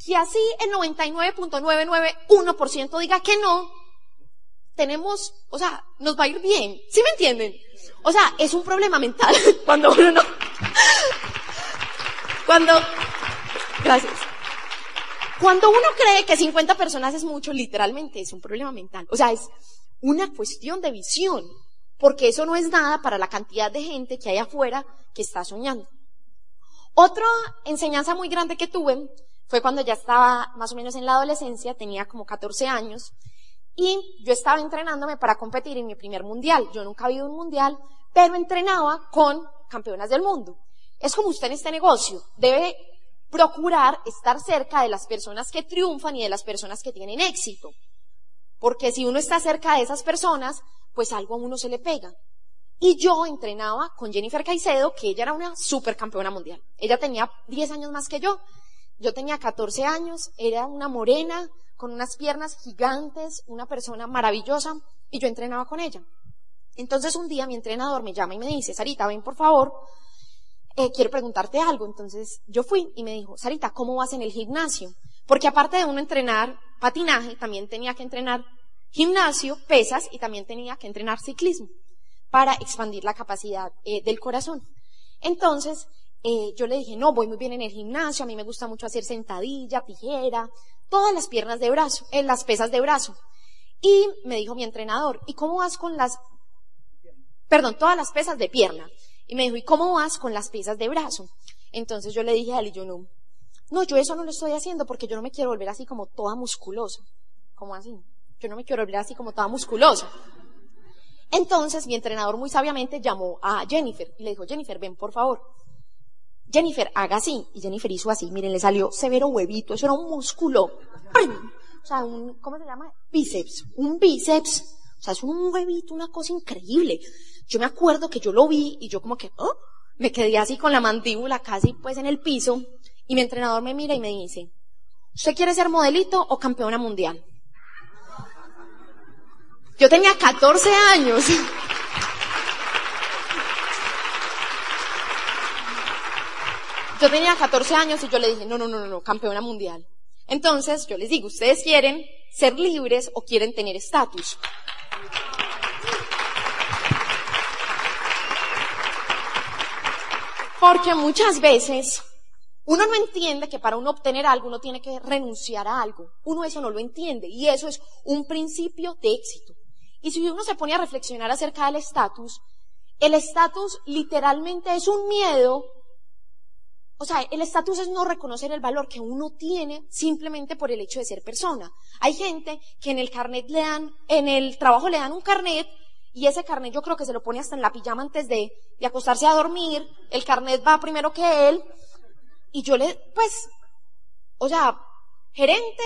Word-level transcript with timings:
que 0.05 0.17
así 0.17 0.41
el 0.61 0.71
99.991% 0.73 2.99
diga 2.99 3.21
que 3.21 3.37
no, 3.39 3.71
tenemos, 4.79 5.35
o 5.51 5.59
sea, 5.59 5.85
nos 5.99 6.19
va 6.19 6.25
a 6.25 6.29
ir 6.29 6.41
bien. 6.41 6.81
¿Sí 6.89 7.03
me 7.03 7.11
entienden? 7.11 7.55
O 8.03 8.13
sea, 8.13 8.33
es 8.39 8.55
un 8.55 8.63
problema 8.63 8.99
mental 8.99 9.35
cuando 9.65 9.91
uno 9.91 10.13
no. 10.13 10.23
Cuando. 12.47 12.73
Gracias. 13.85 14.13
Cuando 15.41 15.69
uno 15.69 15.89
cree 15.97 16.25
que 16.25 16.37
50 16.37 16.77
personas 16.77 17.15
es 17.15 17.25
mucho, 17.25 17.53
literalmente 17.53 18.21
es 18.21 18.33
un 18.33 18.41
problema 18.41 18.73
mental. 18.73 19.07
O 19.11 19.17
sea, 19.17 19.33
es 19.33 19.49
una 20.01 20.33
cuestión 20.33 20.81
de 20.81 20.91
visión. 20.91 21.45
Porque 21.99 22.29
eso 22.29 22.47
no 22.47 22.55
es 22.55 22.69
nada 22.69 23.03
para 23.03 23.19
la 23.19 23.29
cantidad 23.29 23.73
de 23.73 23.83
gente 23.83 24.19
que 24.19 24.31
hay 24.31 24.39
afuera 24.39 24.87
que 25.15 25.23
está 25.23 25.45
soñando. 25.45 25.89
Otra 26.95 27.27
enseñanza 27.65 28.15
muy 28.15 28.29
grande 28.29 28.57
que 28.57 28.69
tuve 28.69 29.09
fue 29.49 29.63
cuando 29.63 29.83
ya 29.83 29.95
estaba 29.95 30.53
más 30.57 30.73
o 30.73 30.77
menos 30.77 30.95
en 30.95 31.07
la 31.07 31.15
adolescencia, 31.15 31.75
tenía 31.75 32.07
como 32.07 32.25
14 32.25 32.67
años, 32.67 33.13
y 33.75 33.99
yo 34.25 34.33
estaba 34.33 34.61
entrenándome 34.61 35.17
para 35.17 35.37
competir 35.37 35.79
en 35.79 35.87
mi 35.87 35.95
primer 35.95 36.25
mundial. 36.25 36.69
Yo 36.75 36.83
nunca 36.85 37.05
había 37.05 37.19
ido 37.19 37.27
a 37.27 37.31
un 37.31 37.37
mundial, 37.37 37.79
pero 38.13 38.35
entrenaba 38.35 39.09
con 39.11 39.43
campeonas 39.69 40.11
del 40.11 40.23
mundo. 40.23 40.59
Es 40.99 41.15
como 41.15 41.29
usted 41.29 41.47
en 41.47 41.53
este 41.53 41.71
negocio, 41.71 42.21
debe 42.37 42.77
procurar 43.31 44.01
estar 44.05 44.41
cerca 44.41 44.83
de 44.83 44.89
las 44.89 45.07
personas 45.07 45.51
que 45.51 45.63
triunfan 45.63 46.17
y 46.17 46.23
de 46.25 46.29
las 46.29 46.43
personas 46.43 46.83
que 46.83 46.93
tienen 46.93 47.21
éxito. 47.21 47.71
Porque 48.59 48.93
si 48.93 49.05
uno 49.05 49.19
está 49.19 49.41
cerca 49.41 49.77
de 49.77 49.83
esas 49.83 50.03
personas, 50.03 50.63
pues 50.95 51.13
algo 51.13 51.35
a 51.35 51.39
uno 51.39 51.57
se 51.57 51.69
le 51.69 51.79
pega. 51.79 52.13
Y 52.81 52.97
yo 52.97 53.27
entrenaba 53.27 53.93
con 53.97 54.13
Jennifer 54.13 54.45
Caicedo, 54.45 54.95
que 54.95 55.09
ella 55.09 55.25
era 55.25 55.33
una 55.33 55.55
supercampeona 55.57 56.31
mundial. 56.31 56.63
Ella 56.77 56.99
tenía 56.99 57.31
10 57.49 57.73
años 57.73 57.91
más 57.91 58.09
que 58.09 58.21
yo. 58.21 58.39
Yo 58.99 59.13
tenía 59.13 59.39
14 59.39 59.85
años, 59.85 60.31
era 60.37 60.67
una 60.67 60.89
morena, 60.89 61.49
con 61.77 61.93
unas 61.93 62.17
piernas 62.17 62.57
gigantes, 62.63 63.45
una 63.47 63.67
persona 63.67 64.07
maravillosa, 64.07 64.75
y 65.11 65.21
yo 65.21 65.29
entrenaba 65.29 65.65
con 65.67 65.81
ella. 65.81 66.03
Entonces 66.77 67.17
un 67.17 67.29
día 67.29 67.47
mi 67.47 67.55
entrenador 67.55 68.03
me 68.03 68.13
llama 68.13 68.35
y 68.35 68.39
me 68.39 68.47
dice, 68.47 68.75
Sarita, 68.75 69.07
ven 69.07 69.23
por 69.23 69.37
favor, 69.37 69.73
eh, 70.77 70.91
quiero 70.93 71.11
preguntarte 71.11 71.61
algo. 71.61 71.87
Entonces 71.87 72.41
yo 72.47 72.63
fui 72.63 72.93
y 72.95 73.03
me 73.03 73.13
dijo, 73.13 73.37
Sarita, 73.37 73.71
¿cómo 73.71 73.97
vas 73.97 74.13
en 74.13 74.23
el 74.23 74.31
gimnasio? 74.31 74.93
Porque 75.29 75.47
aparte 75.47 75.77
de 75.77 75.85
uno 75.85 76.01
entrenar 76.01 76.59
patinaje, 76.81 77.37
también 77.37 77.69
tenía 77.69 77.93
que 77.93 78.03
entrenar 78.03 78.45
gimnasio, 78.91 79.59
pesas 79.69 80.09
y 80.11 80.19
también 80.19 80.47
tenía 80.47 80.77
que 80.77 80.87
entrenar 80.87 81.21
ciclismo 81.21 81.69
para 82.31 82.55
expandir 82.55 83.05
la 83.05 83.13
capacidad 83.13 83.71
eh, 83.85 84.03
del 84.03 84.19
corazón. 84.19 84.67
Entonces, 85.21 85.87
eh, 86.23 86.55
yo 86.57 86.67
le 86.67 86.79
dije, 86.79 86.97
no, 86.97 87.13
voy 87.13 87.27
muy 87.27 87.37
bien 87.37 87.53
en 87.53 87.61
el 87.61 87.71
gimnasio, 87.71 88.23
a 88.23 88.27
mí 88.27 88.37
me 88.37 88.43
gusta 88.43 88.67
mucho 88.67 88.87
hacer 88.87 89.05
sentadilla, 89.05 89.85
tijera, 89.85 90.49
todas 90.89 91.13
las 91.13 91.29
piernas 91.29 91.61
de 91.61 91.71
brazo, 91.71 92.07
en 92.11 92.27
las 92.27 92.45
pesas 92.45 92.71
de 92.71 92.81
brazo. 92.81 93.15
Y 93.83 94.09
me 94.25 94.37
dijo 94.37 94.55
mi 94.55 94.65
entrenador, 94.65 95.21
¿y 95.27 95.35
cómo 95.35 95.59
vas 95.59 95.77
con 95.77 95.99
las, 95.99 96.19
perdón, 97.49 97.77
todas 97.79 97.99
las 97.99 98.13
pesas 98.13 98.39
de 98.39 98.49
pierna? 98.49 98.89
Y 99.27 99.35
me 99.35 99.43
dijo, 99.43 99.57
¿y 99.57 99.63
cómo 99.63 99.93
vas 99.93 100.17
con 100.17 100.33
las 100.33 100.49
pesas 100.49 100.79
de 100.79 100.89
brazo? 100.89 101.29
Entonces 101.71 102.15
yo 102.15 102.23
le 102.23 102.33
dije 102.33 102.55
a 102.55 102.61
él, 102.61 102.73
yo 102.73 102.87
no, 102.87 103.07
no, 103.71 103.83
yo 103.83 103.97
eso 103.97 104.15
no 104.15 104.25
lo 104.25 104.31
estoy 104.31 104.53
haciendo 104.53 104.87
porque 104.87 105.07
yo 105.07 105.17
no 105.17 105.23
me 105.23 105.31
quiero 105.31 105.51
volver 105.51 105.69
así 105.69 105.85
como 105.85 106.07
toda 106.07 106.35
musculosa. 106.35 107.03
¿Cómo 107.55 107.75
así? 107.75 107.95
Yo 108.41 108.49
no 108.49 108.57
me 108.57 108.65
quiero 108.65 108.83
volver 108.83 108.97
así 108.97 109.15
como 109.15 109.33
toda 109.33 109.49
musculosa. 109.49 110.11
Entonces 111.31 111.87
mi 111.87 111.95
entrenador 111.95 112.37
muy 112.37 112.49
sabiamente 112.49 113.01
llamó 113.01 113.39
a 113.43 113.67
Jennifer 113.69 114.15
y 114.19 114.23
le 114.23 114.31
dijo, 114.31 114.47
Jennifer, 114.47 114.79
ven 114.79 114.97
por 114.97 115.13
favor. 115.13 115.41
Jennifer, 116.51 116.91
haga 116.95 117.17
así. 117.17 117.47
Y 117.55 117.61
Jennifer 117.61 117.91
hizo 117.91 118.11
así. 118.11 118.31
Miren, 118.31 118.53
le 118.53 118.61
salió 118.61 118.91
severo 118.91 119.29
huevito. 119.29 119.75
Eso 119.75 119.87
era 119.87 119.93
un 119.93 120.09
músculo. 120.09 120.65
O 120.65 121.87
sea, 121.87 122.05
un, 122.05 122.35
¿cómo 122.41 122.59
se 122.59 122.65
llama? 122.65 122.93
Bíceps. 123.13 123.65
Un 123.77 123.99
bíceps. 123.99 124.63
O 124.99 125.03
sea, 125.03 125.13
es 125.13 125.23
un 125.23 125.53
huevito, 125.53 125.95
una 125.95 126.09
cosa 126.09 126.33
increíble. 126.33 127.01
Yo 127.47 127.59
me 127.59 127.67
acuerdo 127.67 128.09
que 128.09 128.21
yo 128.21 128.33
lo 128.33 128.49
vi 128.49 128.79
y 128.81 128.89
yo 128.89 129.01
como 129.01 129.17
que, 129.17 129.31
¿oh? 129.37 129.55
Me 129.99 130.13
quedé 130.13 130.39
así 130.39 130.57
con 130.57 130.73
la 130.73 130.81
mandíbula 130.81 131.41
casi 131.41 131.73
pues 131.75 131.97
en 131.99 132.07
el 132.07 132.21
piso. 132.21 132.63
Y 133.09 133.15
mi 133.15 133.23
entrenador 133.23 133.63
me 133.63 133.73
mira 133.73 133.95
y 133.95 134.01
me 134.01 134.09
dice, 134.09 134.51
¿usted 135.15 135.35
quiere 135.35 135.55
ser 135.55 135.71
modelito 135.71 136.21
o 136.21 136.39
campeona 136.39 136.77
mundial? 136.77 137.25
Yo 139.79 139.89
tenía 139.89 140.17
14 140.19 140.71
años. 140.93 141.25
Yo 147.01 147.11
tenía 147.11 147.35
14 147.35 147.75
años 147.77 148.05
y 148.05 148.09
yo 148.09 148.19
le 148.19 148.29
dije, 148.29 148.45
no, 148.45 148.59
no, 148.59 148.69
no, 148.69 148.87
no, 148.87 149.01
campeona 149.01 149.41
mundial. 149.41 149.87
Entonces 150.27 150.87
yo 150.87 150.99
les 150.99 151.09
digo, 151.09 151.29
¿ustedes 151.29 151.63
quieren 151.63 152.05
ser 152.31 152.59
libres 152.59 153.11
o 153.15 153.23
quieren 153.23 153.55
tener 153.55 153.75
estatus? 153.75 154.37
Porque 160.61 160.95
muchas 160.95 161.41
veces 161.41 162.03
uno 162.69 162.87
no 162.87 162.95
entiende 162.97 163.49
que 163.49 163.59
para 163.59 163.79
uno 163.79 163.89
obtener 163.89 164.27
algo 164.27 164.47
uno 164.47 164.61
tiene 164.61 164.83
que 164.83 164.99
renunciar 165.01 165.67
a 165.67 165.81
algo. 165.81 166.11
Uno 166.25 166.45
eso 166.45 166.61
no 166.61 166.69
lo 166.69 166.79
entiende 166.79 167.27
y 167.27 167.49
eso 167.49 167.67
es 167.67 167.81
un 168.05 168.27
principio 168.27 168.95
de 169.01 169.15
éxito. 169.15 169.55
Y 170.03 170.11
si 170.11 170.29
uno 170.29 170.45
se 170.45 170.55
pone 170.55 170.75
a 170.75 170.79
reflexionar 170.79 171.31
acerca 171.31 171.65
del 171.65 171.77
estatus, 171.77 172.43
el 173.01 173.15
estatus 173.15 173.79
literalmente 173.87 174.75
es 174.77 174.87
un 174.87 175.09
miedo. 175.09 175.65
O 176.99 177.07
sea, 177.07 177.23
el 177.31 177.41
estatus 177.41 177.79
es 177.79 177.89
no 177.89 178.05
reconocer 178.05 178.53
el 178.53 178.61
valor 178.61 178.87
que 178.87 179.01
uno 179.01 179.31
tiene 179.31 179.87
simplemente 179.89 180.55
por 180.55 180.71
el 180.71 180.83
hecho 180.83 180.99
de 180.99 181.07
ser 181.07 181.23
persona. 181.23 181.73
Hay 182.01 182.13
gente 182.13 182.61
que 182.83 182.91
en 182.91 182.99
el 182.99 183.11
carnet 183.11 183.49
le 183.49 183.61
dan, 183.61 183.91
en 184.09 184.29
el 184.29 184.59
trabajo 184.59 184.91
le 184.91 184.99
dan 184.99 185.13
un 185.13 185.23
carnet 185.23 185.67
y 186.13 186.27
ese 186.27 186.45
carnet 186.45 186.75
yo 186.75 186.83
creo 186.83 186.99
que 186.99 187.07
se 187.07 187.15
lo 187.15 187.23
pone 187.23 187.41
hasta 187.41 187.57
en 187.57 187.63
la 187.63 187.73
pijama 187.73 188.03
antes 188.03 188.29
de, 188.29 188.53
de 188.79 188.87
acostarse 188.87 189.27
a 189.27 189.33
dormir. 189.33 189.89
El 190.11 190.27
carnet 190.27 190.63
va 190.67 190.79
primero 190.81 191.15
que 191.15 191.49
él. 191.49 191.65
Y 192.53 192.63
yo 192.63 192.77
le, 192.77 192.95
pues, 193.15 193.49
o 194.39 194.49
sea, 194.49 194.79
gerente, 195.33 195.83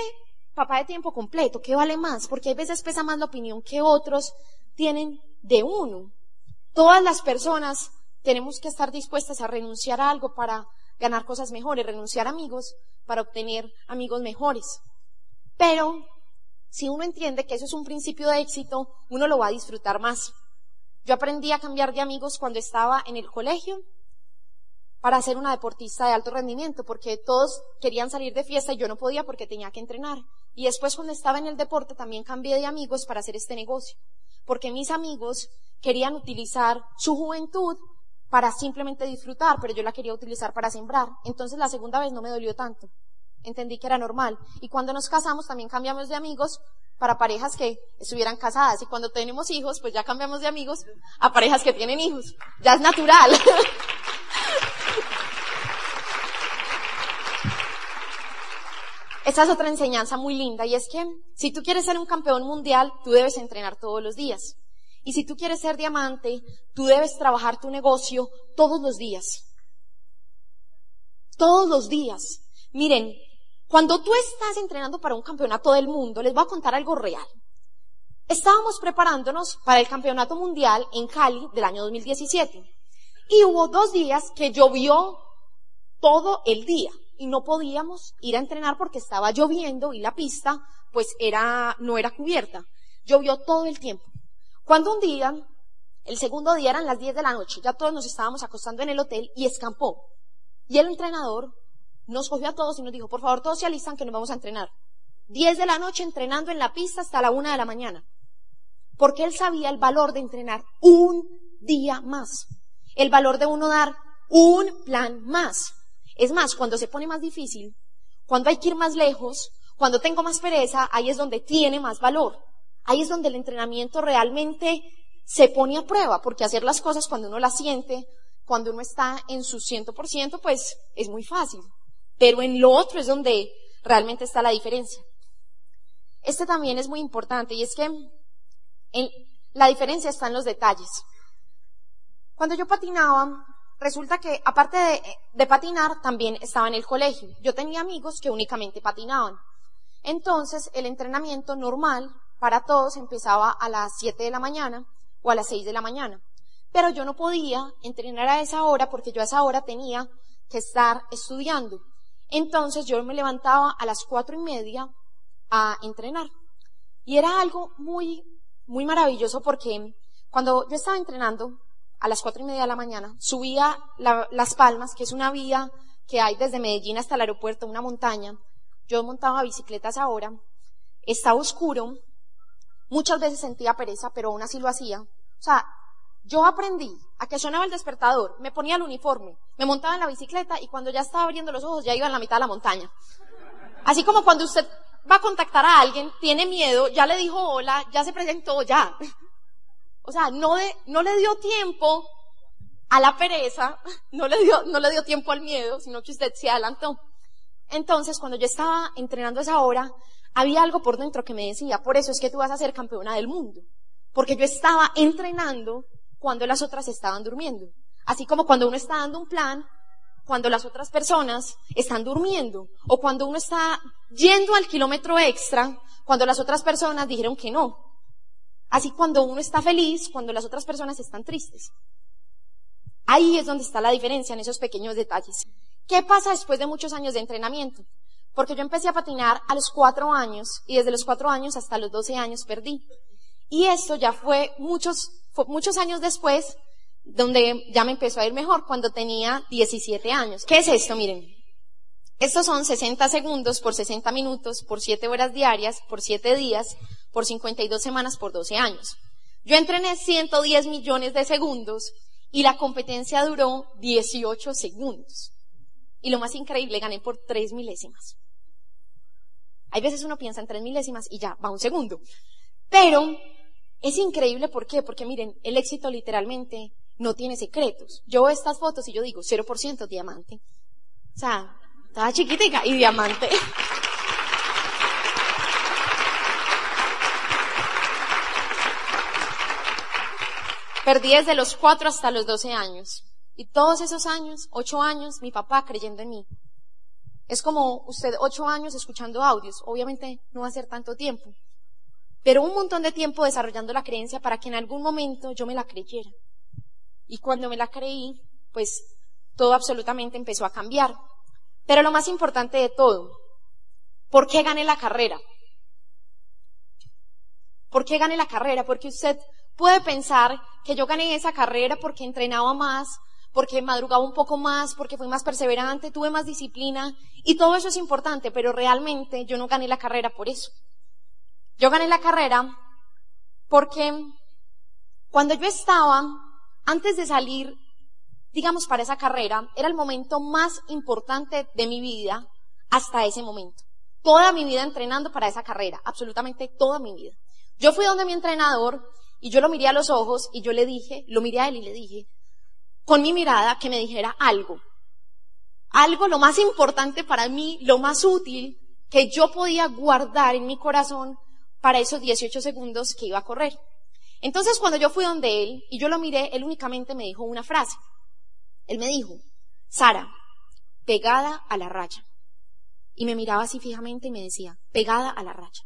papá 0.54 0.78
de 0.78 0.84
tiempo 0.84 1.12
completo, 1.12 1.60
¿qué 1.60 1.74
vale 1.74 1.96
más? 1.96 2.28
Porque 2.28 2.50
hay 2.50 2.54
veces 2.54 2.82
pesa 2.82 3.02
más 3.02 3.18
la 3.18 3.26
opinión 3.26 3.62
que 3.62 3.82
otros 3.82 4.32
tienen 4.74 5.20
de 5.42 5.62
uno. 5.62 6.12
Todas 6.72 7.02
las 7.02 7.22
personas 7.22 7.90
tenemos 8.22 8.60
que 8.60 8.68
estar 8.68 8.92
dispuestas 8.92 9.40
a 9.40 9.46
renunciar 9.46 10.00
a 10.00 10.10
algo 10.10 10.34
para 10.34 10.66
ganar 10.98 11.24
cosas 11.24 11.50
mejores, 11.50 11.84
renunciar 11.84 12.26
a 12.26 12.30
amigos 12.30 12.74
para 13.06 13.22
obtener 13.22 13.72
amigos 13.88 14.22
mejores. 14.22 14.80
Pero 15.56 16.06
si 16.70 16.88
uno 16.88 17.04
entiende 17.04 17.44
que 17.44 17.56
eso 17.56 17.64
es 17.64 17.72
un 17.72 17.84
principio 17.84 18.28
de 18.28 18.40
éxito, 18.40 18.88
uno 19.10 19.26
lo 19.26 19.38
va 19.38 19.48
a 19.48 19.50
disfrutar 19.50 20.00
más. 20.00 20.32
Yo 21.04 21.14
aprendí 21.14 21.50
a 21.52 21.58
cambiar 21.58 21.92
de 21.92 22.00
amigos 22.00 22.38
cuando 22.38 22.58
estaba 22.58 23.02
en 23.06 23.16
el 23.16 23.30
colegio 23.30 23.82
para 25.02 25.20
ser 25.20 25.36
una 25.36 25.50
deportista 25.50 26.06
de 26.06 26.12
alto 26.12 26.30
rendimiento, 26.30 26.84
porque 26.84 27.16
todos 27.16 27.60
querían 27.80 28.08
salir 28.08 28.32
de 28.32 28.44
fiesta 28.44 28.72
y 28.72 28.76
yo 28.76 28.86
no 28.86 28.96
podía 28.96 29.24
porque 29.24 29.48
tenía 29.48 29.72
que 29.72 29.80
entrenar. 29.80 30.18
Y 30.54 30.66
después 30.66 30.94
cuando 30.94 31.12
estaba 31.12 31.38
en 31.38 31.48
el 31.48 31.56
deporte 31.56 31.96
también 31.96 32.22
cambié 32.22 32.54
de 32.54 32.66
amigos 32.66 33.04
para 33.04 33.18
hacer 33.18 33.34
este 33.34 33.56
negocio, 33.56 33.98
porque 34.46 34.70
mis 34.70 34.90
amigos 34.90 35.50
querían 35.80 36.14
utilizar 36.14 36.84
su 36.96 37.16
juventud 37.16 37.76
para 38.30 38.52
simplemente 38.52 39.04
disfrutar, 39.04 39.58
pero 39.60 39.74
yo 39.74 39.82
la 39.82 39.92
quería 39.92 40.14
utilizar 40.14 40.52
para 40.52 40.70
sembrar. 40.70 41.08
Entonces 41.24 41.58
la 41.58 41.68
segunda 41.68 41.98
vez 41.98 42.12
no 42.12 42.22
me 42.22 42.30
dolió 42.30 42.54
tanto. 42.54 42.88
Entendí 43.42 43.78
que 43.78 43.88
era 43.88 43.98
normal. 43.98 44.38
Y 44.60 44.68
cuando 44.68 44.92
nos 44.92 45.08
casamos 45.08 45.48
también 45.48 45.68
cambiamos 45.68 46.08
de 46.08 46.14
amigos 46.14 46.60
para 46.96 47.18
parejas 47.18 47.56
que 47.56 47.76
estuvieran 47.98 48.36
casadas. 48.36 48.80
Y 48.82 48.86
cuando 48.86 49.10
tenemos 49.10 49.50
hijos, 49.50 49.80
pues 49.80 49.92
ya 49.92 50.04
cambiamos 50.04 50.40
de 50.42 50.46
amigos 50.46 50.84
a 51.18 51.32
parejas 51.32 51.64
que 51.64 51.72
tienen 51.72 51.98
hijos. 51.98 52.36
Ya 52.60 52.74
es 52.74 52.80
natural. 52.80 53.32
Esta 59.24 59.44
es 59.44 59.50
otra 59.50 59.68
enseñanza 59.68 60.16
muy 60.16 60.34
linda 60.34 60.66
y 60.66 60.74
es 60.74 60.88
que 60.90 61.04
si 61.36 61.52
tú 61.52 61.62
quieres 61.62 61.84
ser 61.84 61.96
un 61.96 62.06
campeón 62.06 62.42
mundial, 62.42 62.92
tú 63.04 63.12
debes 63.12 63.36
entrenar 63.38 63.78
todos 63.78 64.02
los 64.02 64.16
días. 64.16 64.56
Y 65.04 65.12
si 65.12 65.24
tú 65.24 65.36
quieres 65.36 65.60
ser 65.60 65.76
diamante, 65.76 66.42
tú 66.74 66.86
debes 66.86 67.16
trabajar 67.18 67.60
tu 67.60 67.70
negocio 67.70 68.28
todos 68.56 68.80
los 68.80 68.96
días. 68.96 69.44
Todos 71.36 71.68
los 71.68 71.88
días. 71.88 72.40
Miren, 72.72 73.14
cuando 73.68 74.02
tú 74.02 74.12
estás 74.12 74.56
entrenando 74.56 75.00
para 75.00 75.14
un 75.14 75.22
campeonato 75.22 75.72
del 75.72 75.86
mundo, 75.86 76.20
les 76.20 76.34
voy 76.34 76.42
a 76.42 76.46
contar 76.46 76.74
algo 76.74 76.96
real. 76.96 77.26
Estábamos 78.26 78.80
preparándonos 78.80 79.58
para 79.64 79.80
el 79.80 79.88
campeonato 79.88 80.34
mundial 80.34 80.86
en 80.92 81.06
Cali 81.06 81.46
del 81.54 81.64
año 81.64 81.82
2017. 81.82 82.64
Y 83.28 83.44
hubo 83.44 83.68
dos 83.68 83.92
días 83.92 84.32
que 84.34 84.50
llovió 84.50 85.16
todo 86.00 86.42
el 86.44 86.64
día 86.64 86.90
y 87.22 87.28
no 87.28 87.44
podíamos 87.44 88.16
ir 88.20 88.34
a 88.34 88.40
entrenar 88.40 88.76
porque 88.76 88.98
estaba 88.98 89.30
lloviendo 89.30 89.92
y 89.94 90.00
la 90.00 90.12
pista 90.12 90.60
pues 90.90 91.14
era, 91.20 91.76
no 91.78 91.96
era 91.96 92.10
cubierta. 92.10 92.64
Llovió 93.04 93.36
todo 93.38 93.66
el 93.66 93.78
tiempo. 93.78 94.02
Cuando 94.64 94.92
un 94.92 94.98
día, 94.98 95.32
el 96.04 96.18
segundo 96.18 96.52
día 96.54 96.70
eran 96.70 96.84
las 96.84 96.98
10 96.98 97.14
de 97.14 97.22
la 97.22 97.32
noche, 97.32 97.60
ya 97.62 97.74
todos 97.74 97.92
nos 97.92 98.06
estábamos 98.06 98.42
acostando 98.42 98.82
en 98.82 98.88
el 98.88 98.98
hotel 98.98 99.30
y 99.36 99.46
escampó. 99.46 100.02
Y 100.66 100.78
el 100.78 100.88
entrenador 100.88 101.54
nos 102.08 102.28
cogió 102.28 102.48
a 102.48 102.54
todos 102.56 102.80
y 102.80 102.82
nos 102.82 102.92
dijo, 102.92 103.08
por 103.08 103.20
favor 103.20 103.40
todos 103.40 103.60
se 103.60 103.66
alistan 103.66 103.96
que 103.96 104.04
nos 104.04 104.12
vamos 104.12 104.30
a 104.30 104.34
entrenar. 104.34 104.70
10 105.28 105.58
de 105.58 105.66
la 105.66 105.78
noche 105.78 106.02
entrenando 106.02 106.50
en 106.50 106.58
la 106.58 106.72
pista 106.72 107.02
hasta 107.02 107.22
la 107.22 107.30
una 107.30 107.52
de 107.52 107.58
la 107.58 107.64
mañana. 107.64 108.04
Porque 108.98 109.22
él 109.22 109.32
sabía 109.32 109.70
el 109.70 109.78
valor 109.78 110.12
de 110.12 110.18
entrenar 110.18 110.64
un 110.80 111.22
día 111.60 112.00
más. 112.00 112.48
El 112.96 113.10
valor 113.10 113.38
de 113.38 113.46
uno 113.46 113.68
dar 113.68 113.94
un 114.28 114.82
plan 114.84 115.24
más. 115.24 115.81
Es 116.22 116.30
más, 116.30 116.54
cuando 116.54 116.78
se 116.78 116.86
pone 116.86 117.08
más 117.08 117.20
difícil, 117.20 117.74
cuando 118.26 118.48
hay 118.48 118.58
que 118.58 118.68
ir 118.68 118.76
más 118.76 118.94
lejos, 118.94 119.50
cuando 119.76 120.00
tengo 120.00 120.22
más 120.22 120.38
pereza, 120.38 120.88
ahí 120.92 121.10
es 121.10 121.16
donde 121.16 121.40
tiene 121.40 121.80
más 121.80 121.98
valor. 121.98 122.38
Ahí 122.84 123.02
es 123.02 123.08
donde 123.08 123.26
el 123.26 123.34
entrenamiento 123.34 124.00
realmente 124.00 124.84
se 125.24 125.48
pone 125.48 125.76
a 125.76 125.82
prueba, 125.84 126.22
porque 126.22 126.44
hacer 126.44 126.62
las 126.62 126.80
cosas 126.80 127.08
cuando 127.08 127.26
uno 127.26 127.40
las 127.40 127.56
siente, 127.56 128.06
cuando 128.44 128.70
uno 128.70 128.82
está 128.82 129.20
en 129.26 129.42
su 129.42 129.58
ciento 129.58 129.92
por 129.92 130.06
ciento, 130.06 130.38
pues 130.38 130.76
es 130.94 131.08
muy 131.08 131.24
fácil. 131.24 131.60
Pero 132.18 132.40
en 132.40 132.60
lo 132.60 132.70
otro 132.70 133.00
es 133.00 133.08
donde 133.08 133.50
realmente 133.82 134.22
está 134.22 134.42
la 134.42 134.50
diferencia. 134.50 135.02
Este 136.22 136.46
también 136.46 136.78
es 136.78 136.86
muy 136.86 137.00
importante 137.00 137.54
y 137.54 137.64
es 137.64 137.74
que 137.74 137.90
la 139.54 139.66
diferencia 139.66 140.10
está 140.10 140.28
en 140.28 140.34
los 140.34 140.44
detalles. 140.44 140.88
Cuando 142.36 142.54
yo 142.54 142.64
patinaba, 142.66 143.44
resulta 143.82 144.18
que 144.18 144.40
aparte 144.44 144.78
de, 145.32 145.46
patinar, 145.46 146.00
también 146.00 146.36
estaba 146.40 146.68
en 146.68 146.74
el 146.74 146.86
colegio. 146.86 147.28
Yo 147.40 147.54
tenía 147.54 147.80
amigos 147.80 148.20
que 148.20 148.30
únicamente 148.30 148.80
patinaban. 148.80 149.36
Entonces, 150.02 150.70
el 150.72 150.86
entrenamiento 150.86 151.56
normal 151.56 152.10
para 152.38 152.64
todos 152.64 152.96
empezaba 152.96 153.50
a 153.50 153.68
las 153.68 153.92
7 153.98 154.22
de 154.22 154.30
la 154.30 154.40
mañana 154.40 154.84
o 155.22 155.30
a 155.30 155.34
las 155.34 155.48
6 155.48 155.64
de 155.64 155.72
la 155.72 155.80
mañana. 155.80 156.20
Pero 156.72 156.90
yo 156.90 157.04
no 157.04 157.14
podía 157.14 157.72
entrenar 157.82 158.28
a 158.28 158.40
esa 158.40 158.64
hora 158.64 158.88
porque 158.88 159.12
yo 159.12 159.20
a 159.20 159.24
esa 159.24 159.42
hora 159.42 159.62
tenía 159.62 160.08
que 160.48 160.58
estar 160.58 161.02
estudiando. 161.10 161.80
Entonces 162.28 162.86
yo 162.86 163.02
me 163.04 163.14
levantaba 163.14 163.76
a 163.78 163.86
las 163.86 164.04
cuatro 164.04 164.34
y 164.34 164.42
media 164.42 164.88
a 165.50 165.76
entrenar. 165.82 166.28
Y 167.04 167.18
era 167.18 167.40
algo 167.40 167.72
muy, 167.78 168.22
muy 168.66 168.84
maravilloso 168.84 169.42
porque 169.42 169.94
cuando 170.30 170.68
yo 170.68 170.76
estaba 170.76 170.96
entrenando 170.96 171.58
a 172.02 172.08
las 172.08 172.20
cuatro 172.20 172.42
y 172.42 172.46
media 172.46 172.62
de 172.62 172.66
la 172.66 172.74
mañana, 172.74 173.14
subía 173.20 173.78
Las 173.96 174.54
Palmas, 174.56 174.92
que 174.96 175.04
es 175.04 175.12
una 175.12 175.30
vía 175.30 175.70
que 176.08 176.20
hay 176.20 176.34
desde 176.34 176.58
Medellín 176.58 176.98
hasta 176.98 177.14
el 177.14 177.20
aeropuerto, 177.20 177.64
una 177.64 177.80
montaña. 177.80 178.36
Yo 178.88 179.04
montaba 179.04 179.44
bicicletas 179.44 179.96
ahora, 179.96 180.32
estaba 181.02 181.38
oscuro, 181.38 181.94
muchas 182.88 183.20
veces 183.20 183.38
sentía 183.38 183.74
pereza, 183.74 184.10
pero 184.12 184.30
aún 184.30 184.42
así 184.42 184.58
lo 184.58 184.66
hacía. 184.66 185.00
O 185.00 185.06
sea, 185.38 185.64
yo 186.24 186.44
aprendí 186.44 186.92
a 187.20 187.28
que 187.28 187.38
sonaba 187.38 187.66
el 187.66 187.70
despertador, 187.70 188.34
me 188.40 188.50
ponía 188.50 188.74
el 188.74 188.82
uniforme, 188.82 189.38
me 189.56 189.64
montaba 189.64 189.94
en 189.94 190.00
la 190.00 190.08
bicicleta 190.08 190.60
y 190.60 190.66
cuando 190.66 190.90
ya 190.90 191.02
estaba 191.02 191.22
abriendo 191.22 191.52
los 191.52 191.62
ojos 191.62 191.84
ya 191.84 191.94
iba 191.94 192.06
en 192.06 192.12
la 192.12 192.18
mitad 192.18 192.34
de 192.36 192.40
la 192.40 192.48
montaña. 192.48 192.90
Así 193.84 194.02
como 194.02 194.24
cuando 194.24 194.44
usted 194.44 194.68
va 195.08 195.16
a 195.16 195.20
contactar 195.20 195.64
a 195.64 195.78
alguien, 195.78 196.10
tiene 196.20 196.46
miedo, 196.46 196.88
ya 196.88 197.06
le 197.06 197.16
dijo 197.16 197.38
hola, 197.38 197.84
ya 197.92 198.02
se 198.02 198.12
presentó, 198.12 198.62
ya. 198.62 198.96
O 200.02 200.12
sea, 200.12 200.30
no, 200.30 200.56
le 200.56 201.16
dio 201.18 201.36
tiempo 201.36 202.08
a 202.90 203.00
la 203.00 203.16
pereza, 203.16 203.78
no 204.12 204.28
le 204.28 204.42
dio, 204.42 204.62
no 204.64 204.80
le 204.80 204.90
dio 204.90 205.04
tiempo 205.04 205.32
al 205.32 205.40
miedo, 205.40 205.80
sino 205.80 206.02
que 206.02 206.12
usted 206.12 206.32
se 206.34 206.50
adelantó. 206.50 206.98
Entonces, 207.70 208.18
cuando 208.18 208.36
yo 208.36 208.46
estaba 208.46 208.90
entrenando 208.96 209.40
esa 209.40 209.60
hora, 209.60 209.90
había 210.34 210.62
algo 210.62 210.82
por 210.82 210.98
dentro 210.98 211.24
que 211.24 211.34
me 211.34 211.46
decía, 211.46 211.82
por 211.82 211.96
eso 211.96 212.10
es 212.10 212.20
que 212.20 212.30
tú 212.30 212.38
vas 212.38 212.50
a 212.50 212.56
ser 212.56 212.72
campeona 212.72 213.14
del 213.14 213.28
mundo. 213.28 213.62
Porque 214.12 214.36
yo 214.36 214.44
estaba 214.44 214.92
entrenando 214.94 215.84
cuando 216.18 216.46
las 216.46 216.62
otras 216.62 216.88
estaban 216.88 217.22
durmiendo. 217.22 217.66
Así 218.04 218.26
como 218.26 218.44
cuando 218.44 218.68
uno 218.68 218.76
está 218.76 218.96
dando 218.96 219.20
un 219.20 219.28
plan, 219.28 219.64
cuando 220.24 220.48
las 220.48 220.64
otras 220.64 220.90
personas 220.90 221.56
están 221.74 222.04
durmiendo. 222.04 222.68
O 222.88 222.98
cuando 222.98 223.26
uno 223.26 223.38
está 223.38 223.80
yendo 224.10 224.54
al 224.54 224.66
kilómetro 224.66 225.18
extra, 225.18 225.78
cuando 226.04 226.26
las 226.26 226.38
otras 226.40 226.62
personas 226.62 227.08
dijeron 227.08 227.36
que 227.36 227.50
no. 227.50 227.91
Así 228.72 228.90
cuando 228.90 229.22
uno 229.22 229.38
está 229.38 229.60
feliz, 229.60 230.08
cuando 230.10 230.32
las 230.32 230.46
otras 230.46 230.64
personas 230.64 230.98
están 230.98 231.24
tristes. 231.24 231.72
Ahí 233.04 233.36
es 233.36 233.44
donde 233.44 233.64
está 233.64 233.82
la 233.82 233.90
diferencia 233.90 234.32
en 234.32 234.40
esos 234.40 234.58
pequeños 234.58 234.96
detalles. 234.96 235.42
¿Qué 235.86 236.02
pasa 236.02 236.30
después 236.30 236.58
de 236.58 236.66
muchos 236.66 236.94
años 236.94 237.12
de 237.12 237.20
entrenamiento? 237.20 237.84
Porque 238.34 238.54
yo 238.54 238.62
empecé 238.62 238.88
a 238.88 238.94
patinar 238.94 239.42
a 239.46 239.54
los 239.54 239.68
cuatro 239.68 240.10
años 240.10 240.62
y 240.66 240.78
desde 240.78 240.90
los 240.90 241.04
cuatro 241.04 241.28
años 241.28 241.54
hasta 241.54 241.76
los 241.76 241.92
doce 241.92 242.16
años 242.16 242.46
perdí. 242.46 242.82
Y 243.50 243.66
esto 243.66 243.96
ya 243.96 244.14
fue 244.14 244.52
muchos, 244.58 245.10
muchos 245.48 245.76
años 245.76 246.00
después 246.00 246.56
donde 247.04 247.70
ya 247.74 247.84
me 247.84 247.92
empezó 247.92 248.20
a 248.20 248.26
ir 248.26 248.32
mejor 248.32 248.64
cuando 248.64 248.88
tenía 248.88 249.44
17 249.50 250.10
años. 250.12 250.46
¿Qué 250.46 250.56
es 250.56 250.68
esto? 250.68 250.96
Miren. 250.96 251.28
Estos 252.18 252.46
son 252.46 252.64
60 252.64 253.06
segundos 253.10 253.60
por 253.60 253.74
60 253.74 254.10
minutos 254.12 254.64
por 254.66 254.80
7 254.80 255.08
horas 255.08 255.34
diarias 255.34 255.80
por 255.90 256.00
7 256.00 256.36
días 256.36 256.78
por 257.12 257.26
52 257.26 257.80
semanas 257.80 258.16
por 258.16 258.32
12 258.32 258.56
años. 258.56 258.96
Yo 259.44 259.56
entrené 259.56 259.96
110 259.96 260.66
millones 260.66 261.14
de 261.14 261.24
segundos 261.24 261.92
y 262.30 262.42
la 262.42 262.56
competencia 262.56 263.24
duró 263.24 263.66
18 263.78 264.54
segundos. 264.54 265.32
Y 266.00 266.10
lo 266.10 266.18
más 266.18 266.34
increíble, 266.34 266.80
gané 266.80 267.00
por 267.00 267.18
3 267.18 267.52
milésimas. 267.52 268.16
Hay 269.70 269.80
veces 269.80 270.04
uno 270.04 270.16
piensa 270.16 270.40
en 270.40 270.46
3 270.46 270.62
milésimas 270.62 271.06
y 271.10 271.18
ya 271.18 271.36
va 271.44 271.50
un 271.50 271.58
segundo. 271.58 272.00
Pero 272.68 273.16
es 273.80 273.98
increíble, 273.98 274.48
¿por 274.48 274.66
qué? 274.66 274.82
Porque 274.82 275.06
miren, 275.06 275.34
el 275.42 275.56
éxito 275.56 275.90
literalmente 275.90 276.72
no 276.98 277.14
tiene 277.14 277.36
secretos. 277.36 278.02
Yo 278.06 278.22
veo 278.22 278.32
estas 278.32 278.58
fotos 278.58 278.88
y 278.88 278.92
yo 278.92 279.02
digo, 279.02 279.22
0% 279.22 279.86
diamante. 279.88 280.40
O 281.14 281.18
sea, 281.18 281.56
estaba 281.88 282.12
chiquitica 282.12 282.62
y 282.64 282.74
diamante. 282.74 283.28
Perdí 290.84 291.14
desde 291.14 291.34
los 291.34 291.56
4 291.56 291.88
hasta 291.88 292.10
los 292.10 292.26
12 292.26 292.52
años. 292.52 293.04
Y 293.36 293.46
todos 293.46 293.80
esos 293.80 294.06
años, 294.06 294.48
8 294.50 294.82
años, 294.82 295.22
mi 295.22 295.30
papá 295.30 295.64
creyendo 295.64 296.02
en 296.02 296.08
mí. 296.10 296.26
Es 297.28 297.40
como 297.40 297.84
usted 297.86 298.14
8 298.18 298.48
años 298.48 298.74
escuchando 298.74 299.22
audios. 299.22 299.62
Obviamente 299.64 300.20
no 300.32 300.40
va 300.40 300.48
a 300.48 300.50
ser 300.50 300.66
tanto 300.66 300.96
tiempo. 300.96 301.34
Pero 302.22 302.42
un 302.42 302.54
montón 302.54 302.82
de 302.82 302.92
tiempo 302.92 303.24
desarrollando 303.24 303.72
la 303.72 303.82
creencia 303.82 304.20
para 304.20 304.38
que 304.38 304.48
en 304.48 304.54
algún 304.54 304.82
momento 304.82 305.32
yo 305.32 305.46
me 305.46 305.54
la 305.54 305.64
creyera. 305.64 306.10
Y 307.06 307.18
cuando 307.18 307.48
me 307.48 307.56
la 307.56 307.68
creí, 307.68 308.20
pues 308.52 308.96
todo 309.36 309.54
absolutamente 309.54 310.16
empezó 310.16 310.44
a 310.44 310.52
cambiar. 310.52 310.94
Pero 311.66 311.82
lo 311.82 311.92
más 311.92 312.08
importante 312.08 312.58
de 312.58 312.68
todo, 312.68 313.12
¿por 314.10 314.26
qué 314.26 314.42
gané 314.42 314.64
la 314.64 314.76
carrera? 314.76 315.18
¿Por 317.70 317.84
qué 317.84 317.98
gané 317.98 318.16
la 318.16 318.26
carrera? 318.26 318.64
Porque 318.64 318.88
usted 318.88 319.18
puede 319.62 319.80
pensar 319.80 320.42
que 320.64 320.74
yo 320.74 320.86
gané 320.86 321.14
esa 321.14 321.32
carrera 321.32 321.76
porque 321.80 322.02
entrenaba 322.02 322.52
más, 322.52 322.98
porque 323.32 323.62
madrugaba 323.62 324.02
un 324.02 324.12
poco 324.12 324.36
más, 324.36 324.74
porque 324.74 324.96
fui 324.96 325.06
más 325.06 325.22
perseverante, 325.22 325.92
tuve 325.92 326.10
más 326.10 326.26
disciplina, 326.26 326.96
y 327.22 327.36
todo 327.36 327.54
eso 327.54 327.68
es 327.68 327.76
importante, 327.76 328.32
pero 328.32 328.50
realmente 328.50 329.24
yo 329.24 329.38
no 329.38 329.46
gané 329.46 329.68
la 329.68 329.76
carrera 329.76 330.10
por 330.10 330.28
eso. 330.28 330.50
Yo 331.58 331.70
gané 331.70 331.86
la 331.86 332.00
carrera 332.00 332.58
porque 333.46 333.96
cuando 335.12 335.34
yo 335.34 335.46
estaba, 335.46 336.02
antes 336.64 336.96
de 336.96 337.06
salir, 337.06 337.54
digamos, 338.32 338.66
para 338.66 338.82
esa 338.82 338.96
carrera, 338.96 339.48
era 339.54 339.68
el 339.68 339.74
momento 339.74 340.18
más 340.18 340.60
importante 340.66 341.48
de 341.54 341.68
mi 341.68 341.80
vida 341.80 342.26
hasta 342.68 343.04
ese 343.04 343.22
momento. 343.22 343.62
Toda 344.02 344.32
mi 344.32 344.44
vida 344.44 344.64
entrenando 344.64 345.12
para 345.12 345.28
esa 345.28 345.44
carrera, 345.44 345.80
absolutamente 345.84 346.50
toda 346.58 346.80
mi 346.80 346.96
vida. 346.96 347.14
Yo 347.58 347.72
fui 347.72 347.84
donde 347.84 348.04
mi 348.04 348.12
entrenador 348.12 348.82
y 349.24 349.30
yo 349.30 349.40
lo 349.40 349.48
miré 349.48 349.68
a 349.68 349.72
los 349.72 349.88
ojos 349.88 350.28
y 350.32 350.42
yo 350.42 350.52
le 350.52 350.66
dije, 350.66 351.04
lo 351.06 351.20
miré 351.20 351.38
a 351.38 351.46
él 351.46 351.54
y 351.54 351.62
le 351.62 351.72
dije, 351.72 352.08
con 352.84 353.02
mi 353.02 353.12
mirada, 353.12 353.56
que 353.60 353.70
me 353.70 353.78
dijera 353.78 354.16
algo. 354.18 354.60
Algo 355.70 356.08
lo 356.08 356.18
más 356.18 356.40
importante 356.40 357.04
para 357.04 357.28
mí, 357.28 357.60
lo 357.62 357.78
más 357.78 358.04
útil 358.04 358.58
que 358.90 359.08
yo 359.08 359.30
podía 359.30 359.68
guardar 359.68 360.34
en 360.34 360.44
mi 360.44 360.58
corazón 360.58 361.16
para 361.60 361.78
esos 361.78 362.00
18 362.00 362.40
segundos 362.40 362.96
que 362.98 363.06
iba 363.06 363.18
a 363.18 363.24
correr. 363.24 363.56
Entonces 364.20 364.58
cuando 364.58 364.76
yo 364.76 364.90
fui 364.90 365.04
donde 365.04 365.44
él 365.44 365.64
y 365.70 365.78
yo 365.78 365.88
lo 365.88 366.00
miré, 366.00 366.30
él 366.32 366.42
únicamente 366.42 366.96
me 366.96 367.04
dijo 367.04 367.22
una 367.22 367.44
frase. 367.44 367.76
Él 368.66 368.78
me 368.78 368.88
dijo, 368.88 369.14
Sara, 369.68 370.12
pegada 370.84 371.44
a 371.48 371.56
la 371.56 371.68
raya. 371.68 372.04
Y 372.96 373.06
me 373.06 373.14
miraba 373.14 373.44
así 373.44 373.60
fijamente 373.60 374.08
y 374.08 374.10
me 374.10 374.22
decía, 374.22 374.58
pegada 374.72 375.10
a 375.10 375.22
la 375.22 375.32
raya. 375.32 375.62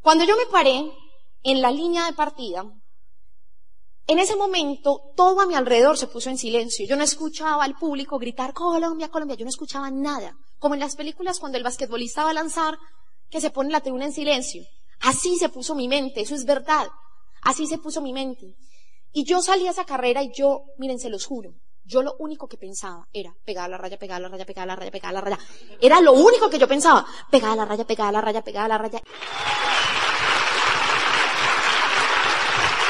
Cuando 0.00 0.24
yo 0.24 0.36
me 0.36 0.46
paré 0.46 0.84
en 1.42 1.62
la 1.62 1.70
línea 1.70 2.06
de 2.06 2.12
partida, 2.12 2.64
en 4.08 4.18
ese 4.18 4.36
momento 4.36 5.12
todo 5.16 5.40
a 5.40 5.46
mi 5.46 5.54
alrededor 5.54 5.98
se 5.98 6.06
puso 6.06 6.30
en 6.30 6.38
silencio. 6.38 6.86
Yo 6.86 6.96
no 6.96 7.02
escuchaba 7.02 7.64
al 7.64 7.76
público 7.76 8.18
gritar 8.18 8.52
Colombia, 8.52 9.08
Colombia. 9.08 9.36
Yo 9.36 9.44
no 9.44 9.50
escuchaba 9.50 9.90
nada. 9.90 10.36
Como 10.58 10.74
en 10.74 10.80
las 10.80 10.94
películas 10.94 11.40
cuando 11.40 11.58
el 11.58 11.64
basquetbolista 11.64 12.24
va 12.24 12.30
a 12.30 12.34
lanzar, 12.34 12.78
que 13.30 13.40
se 13.40 13.50
pone 13.50 13.70
la 13.70 13.80
tribuna 13.80 14.06
en 14.06 14.12
silencio. 14.12 14.62
Así 15.00 15.36
se 15.36 15.48
puso 15.48 15.74
mi 15.74 15.88
mente, 15.88 16.20
eso 16.20 16.34
es 16.34 16.44
verdad. 16.44 16.86
Así 17.42 17.66
se 17.66 17.78
puso 17.78 18.00
mi 18.00 18.12
mente. 18.12 18.54
Y 19.12 19.24
yo 19.24 19.42
salí 19.42 19.66
a 19.66 19.70
esa 19.70 19.84
carrera 19.84 20.22
y 20.22 20.30
yo, 20.32 20.62
miren, 20.78 20.98
se 20.98 21.10
los 21.10 21.26
juro, 21.26 21.54
yo 21.84 22.02
lo 22.02 22.16
único 22.18 22.48
que 22.48 22.56
pensaba 22.56 23.06
era 23.12 23.32
pegar 23.44 23.70
la 23.70 23.78
raya, 23.78 23.98
pegar 23.98 24.20
la 24.20 24.28
raya, 24.28 24.44
pegar 24.44 24.66
la 24.66 24.76
raya, 24.76 24.90
pegar 24.90 25.14
la 25.14 25.20
raya. 25.20 25.38
Era 25.80 26.00
lo 26.00 26.12
único 26.12 26.50
que 26.50 26.58
yo 26.58 26.66
pensaba. 26.66 27.06
Pegar 27.30 27.56
la 27.56 27.64
raya, 27.64 27.84
pegar 27.84 28.12
la 28.12 28.20
raya, 28.20 28.42
pegar 28.42 28.68
la 28.68 28.78
raya. 28.78 29.00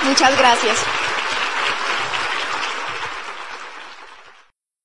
Muchas 0.07 0.39
gracias. 0.39 1.06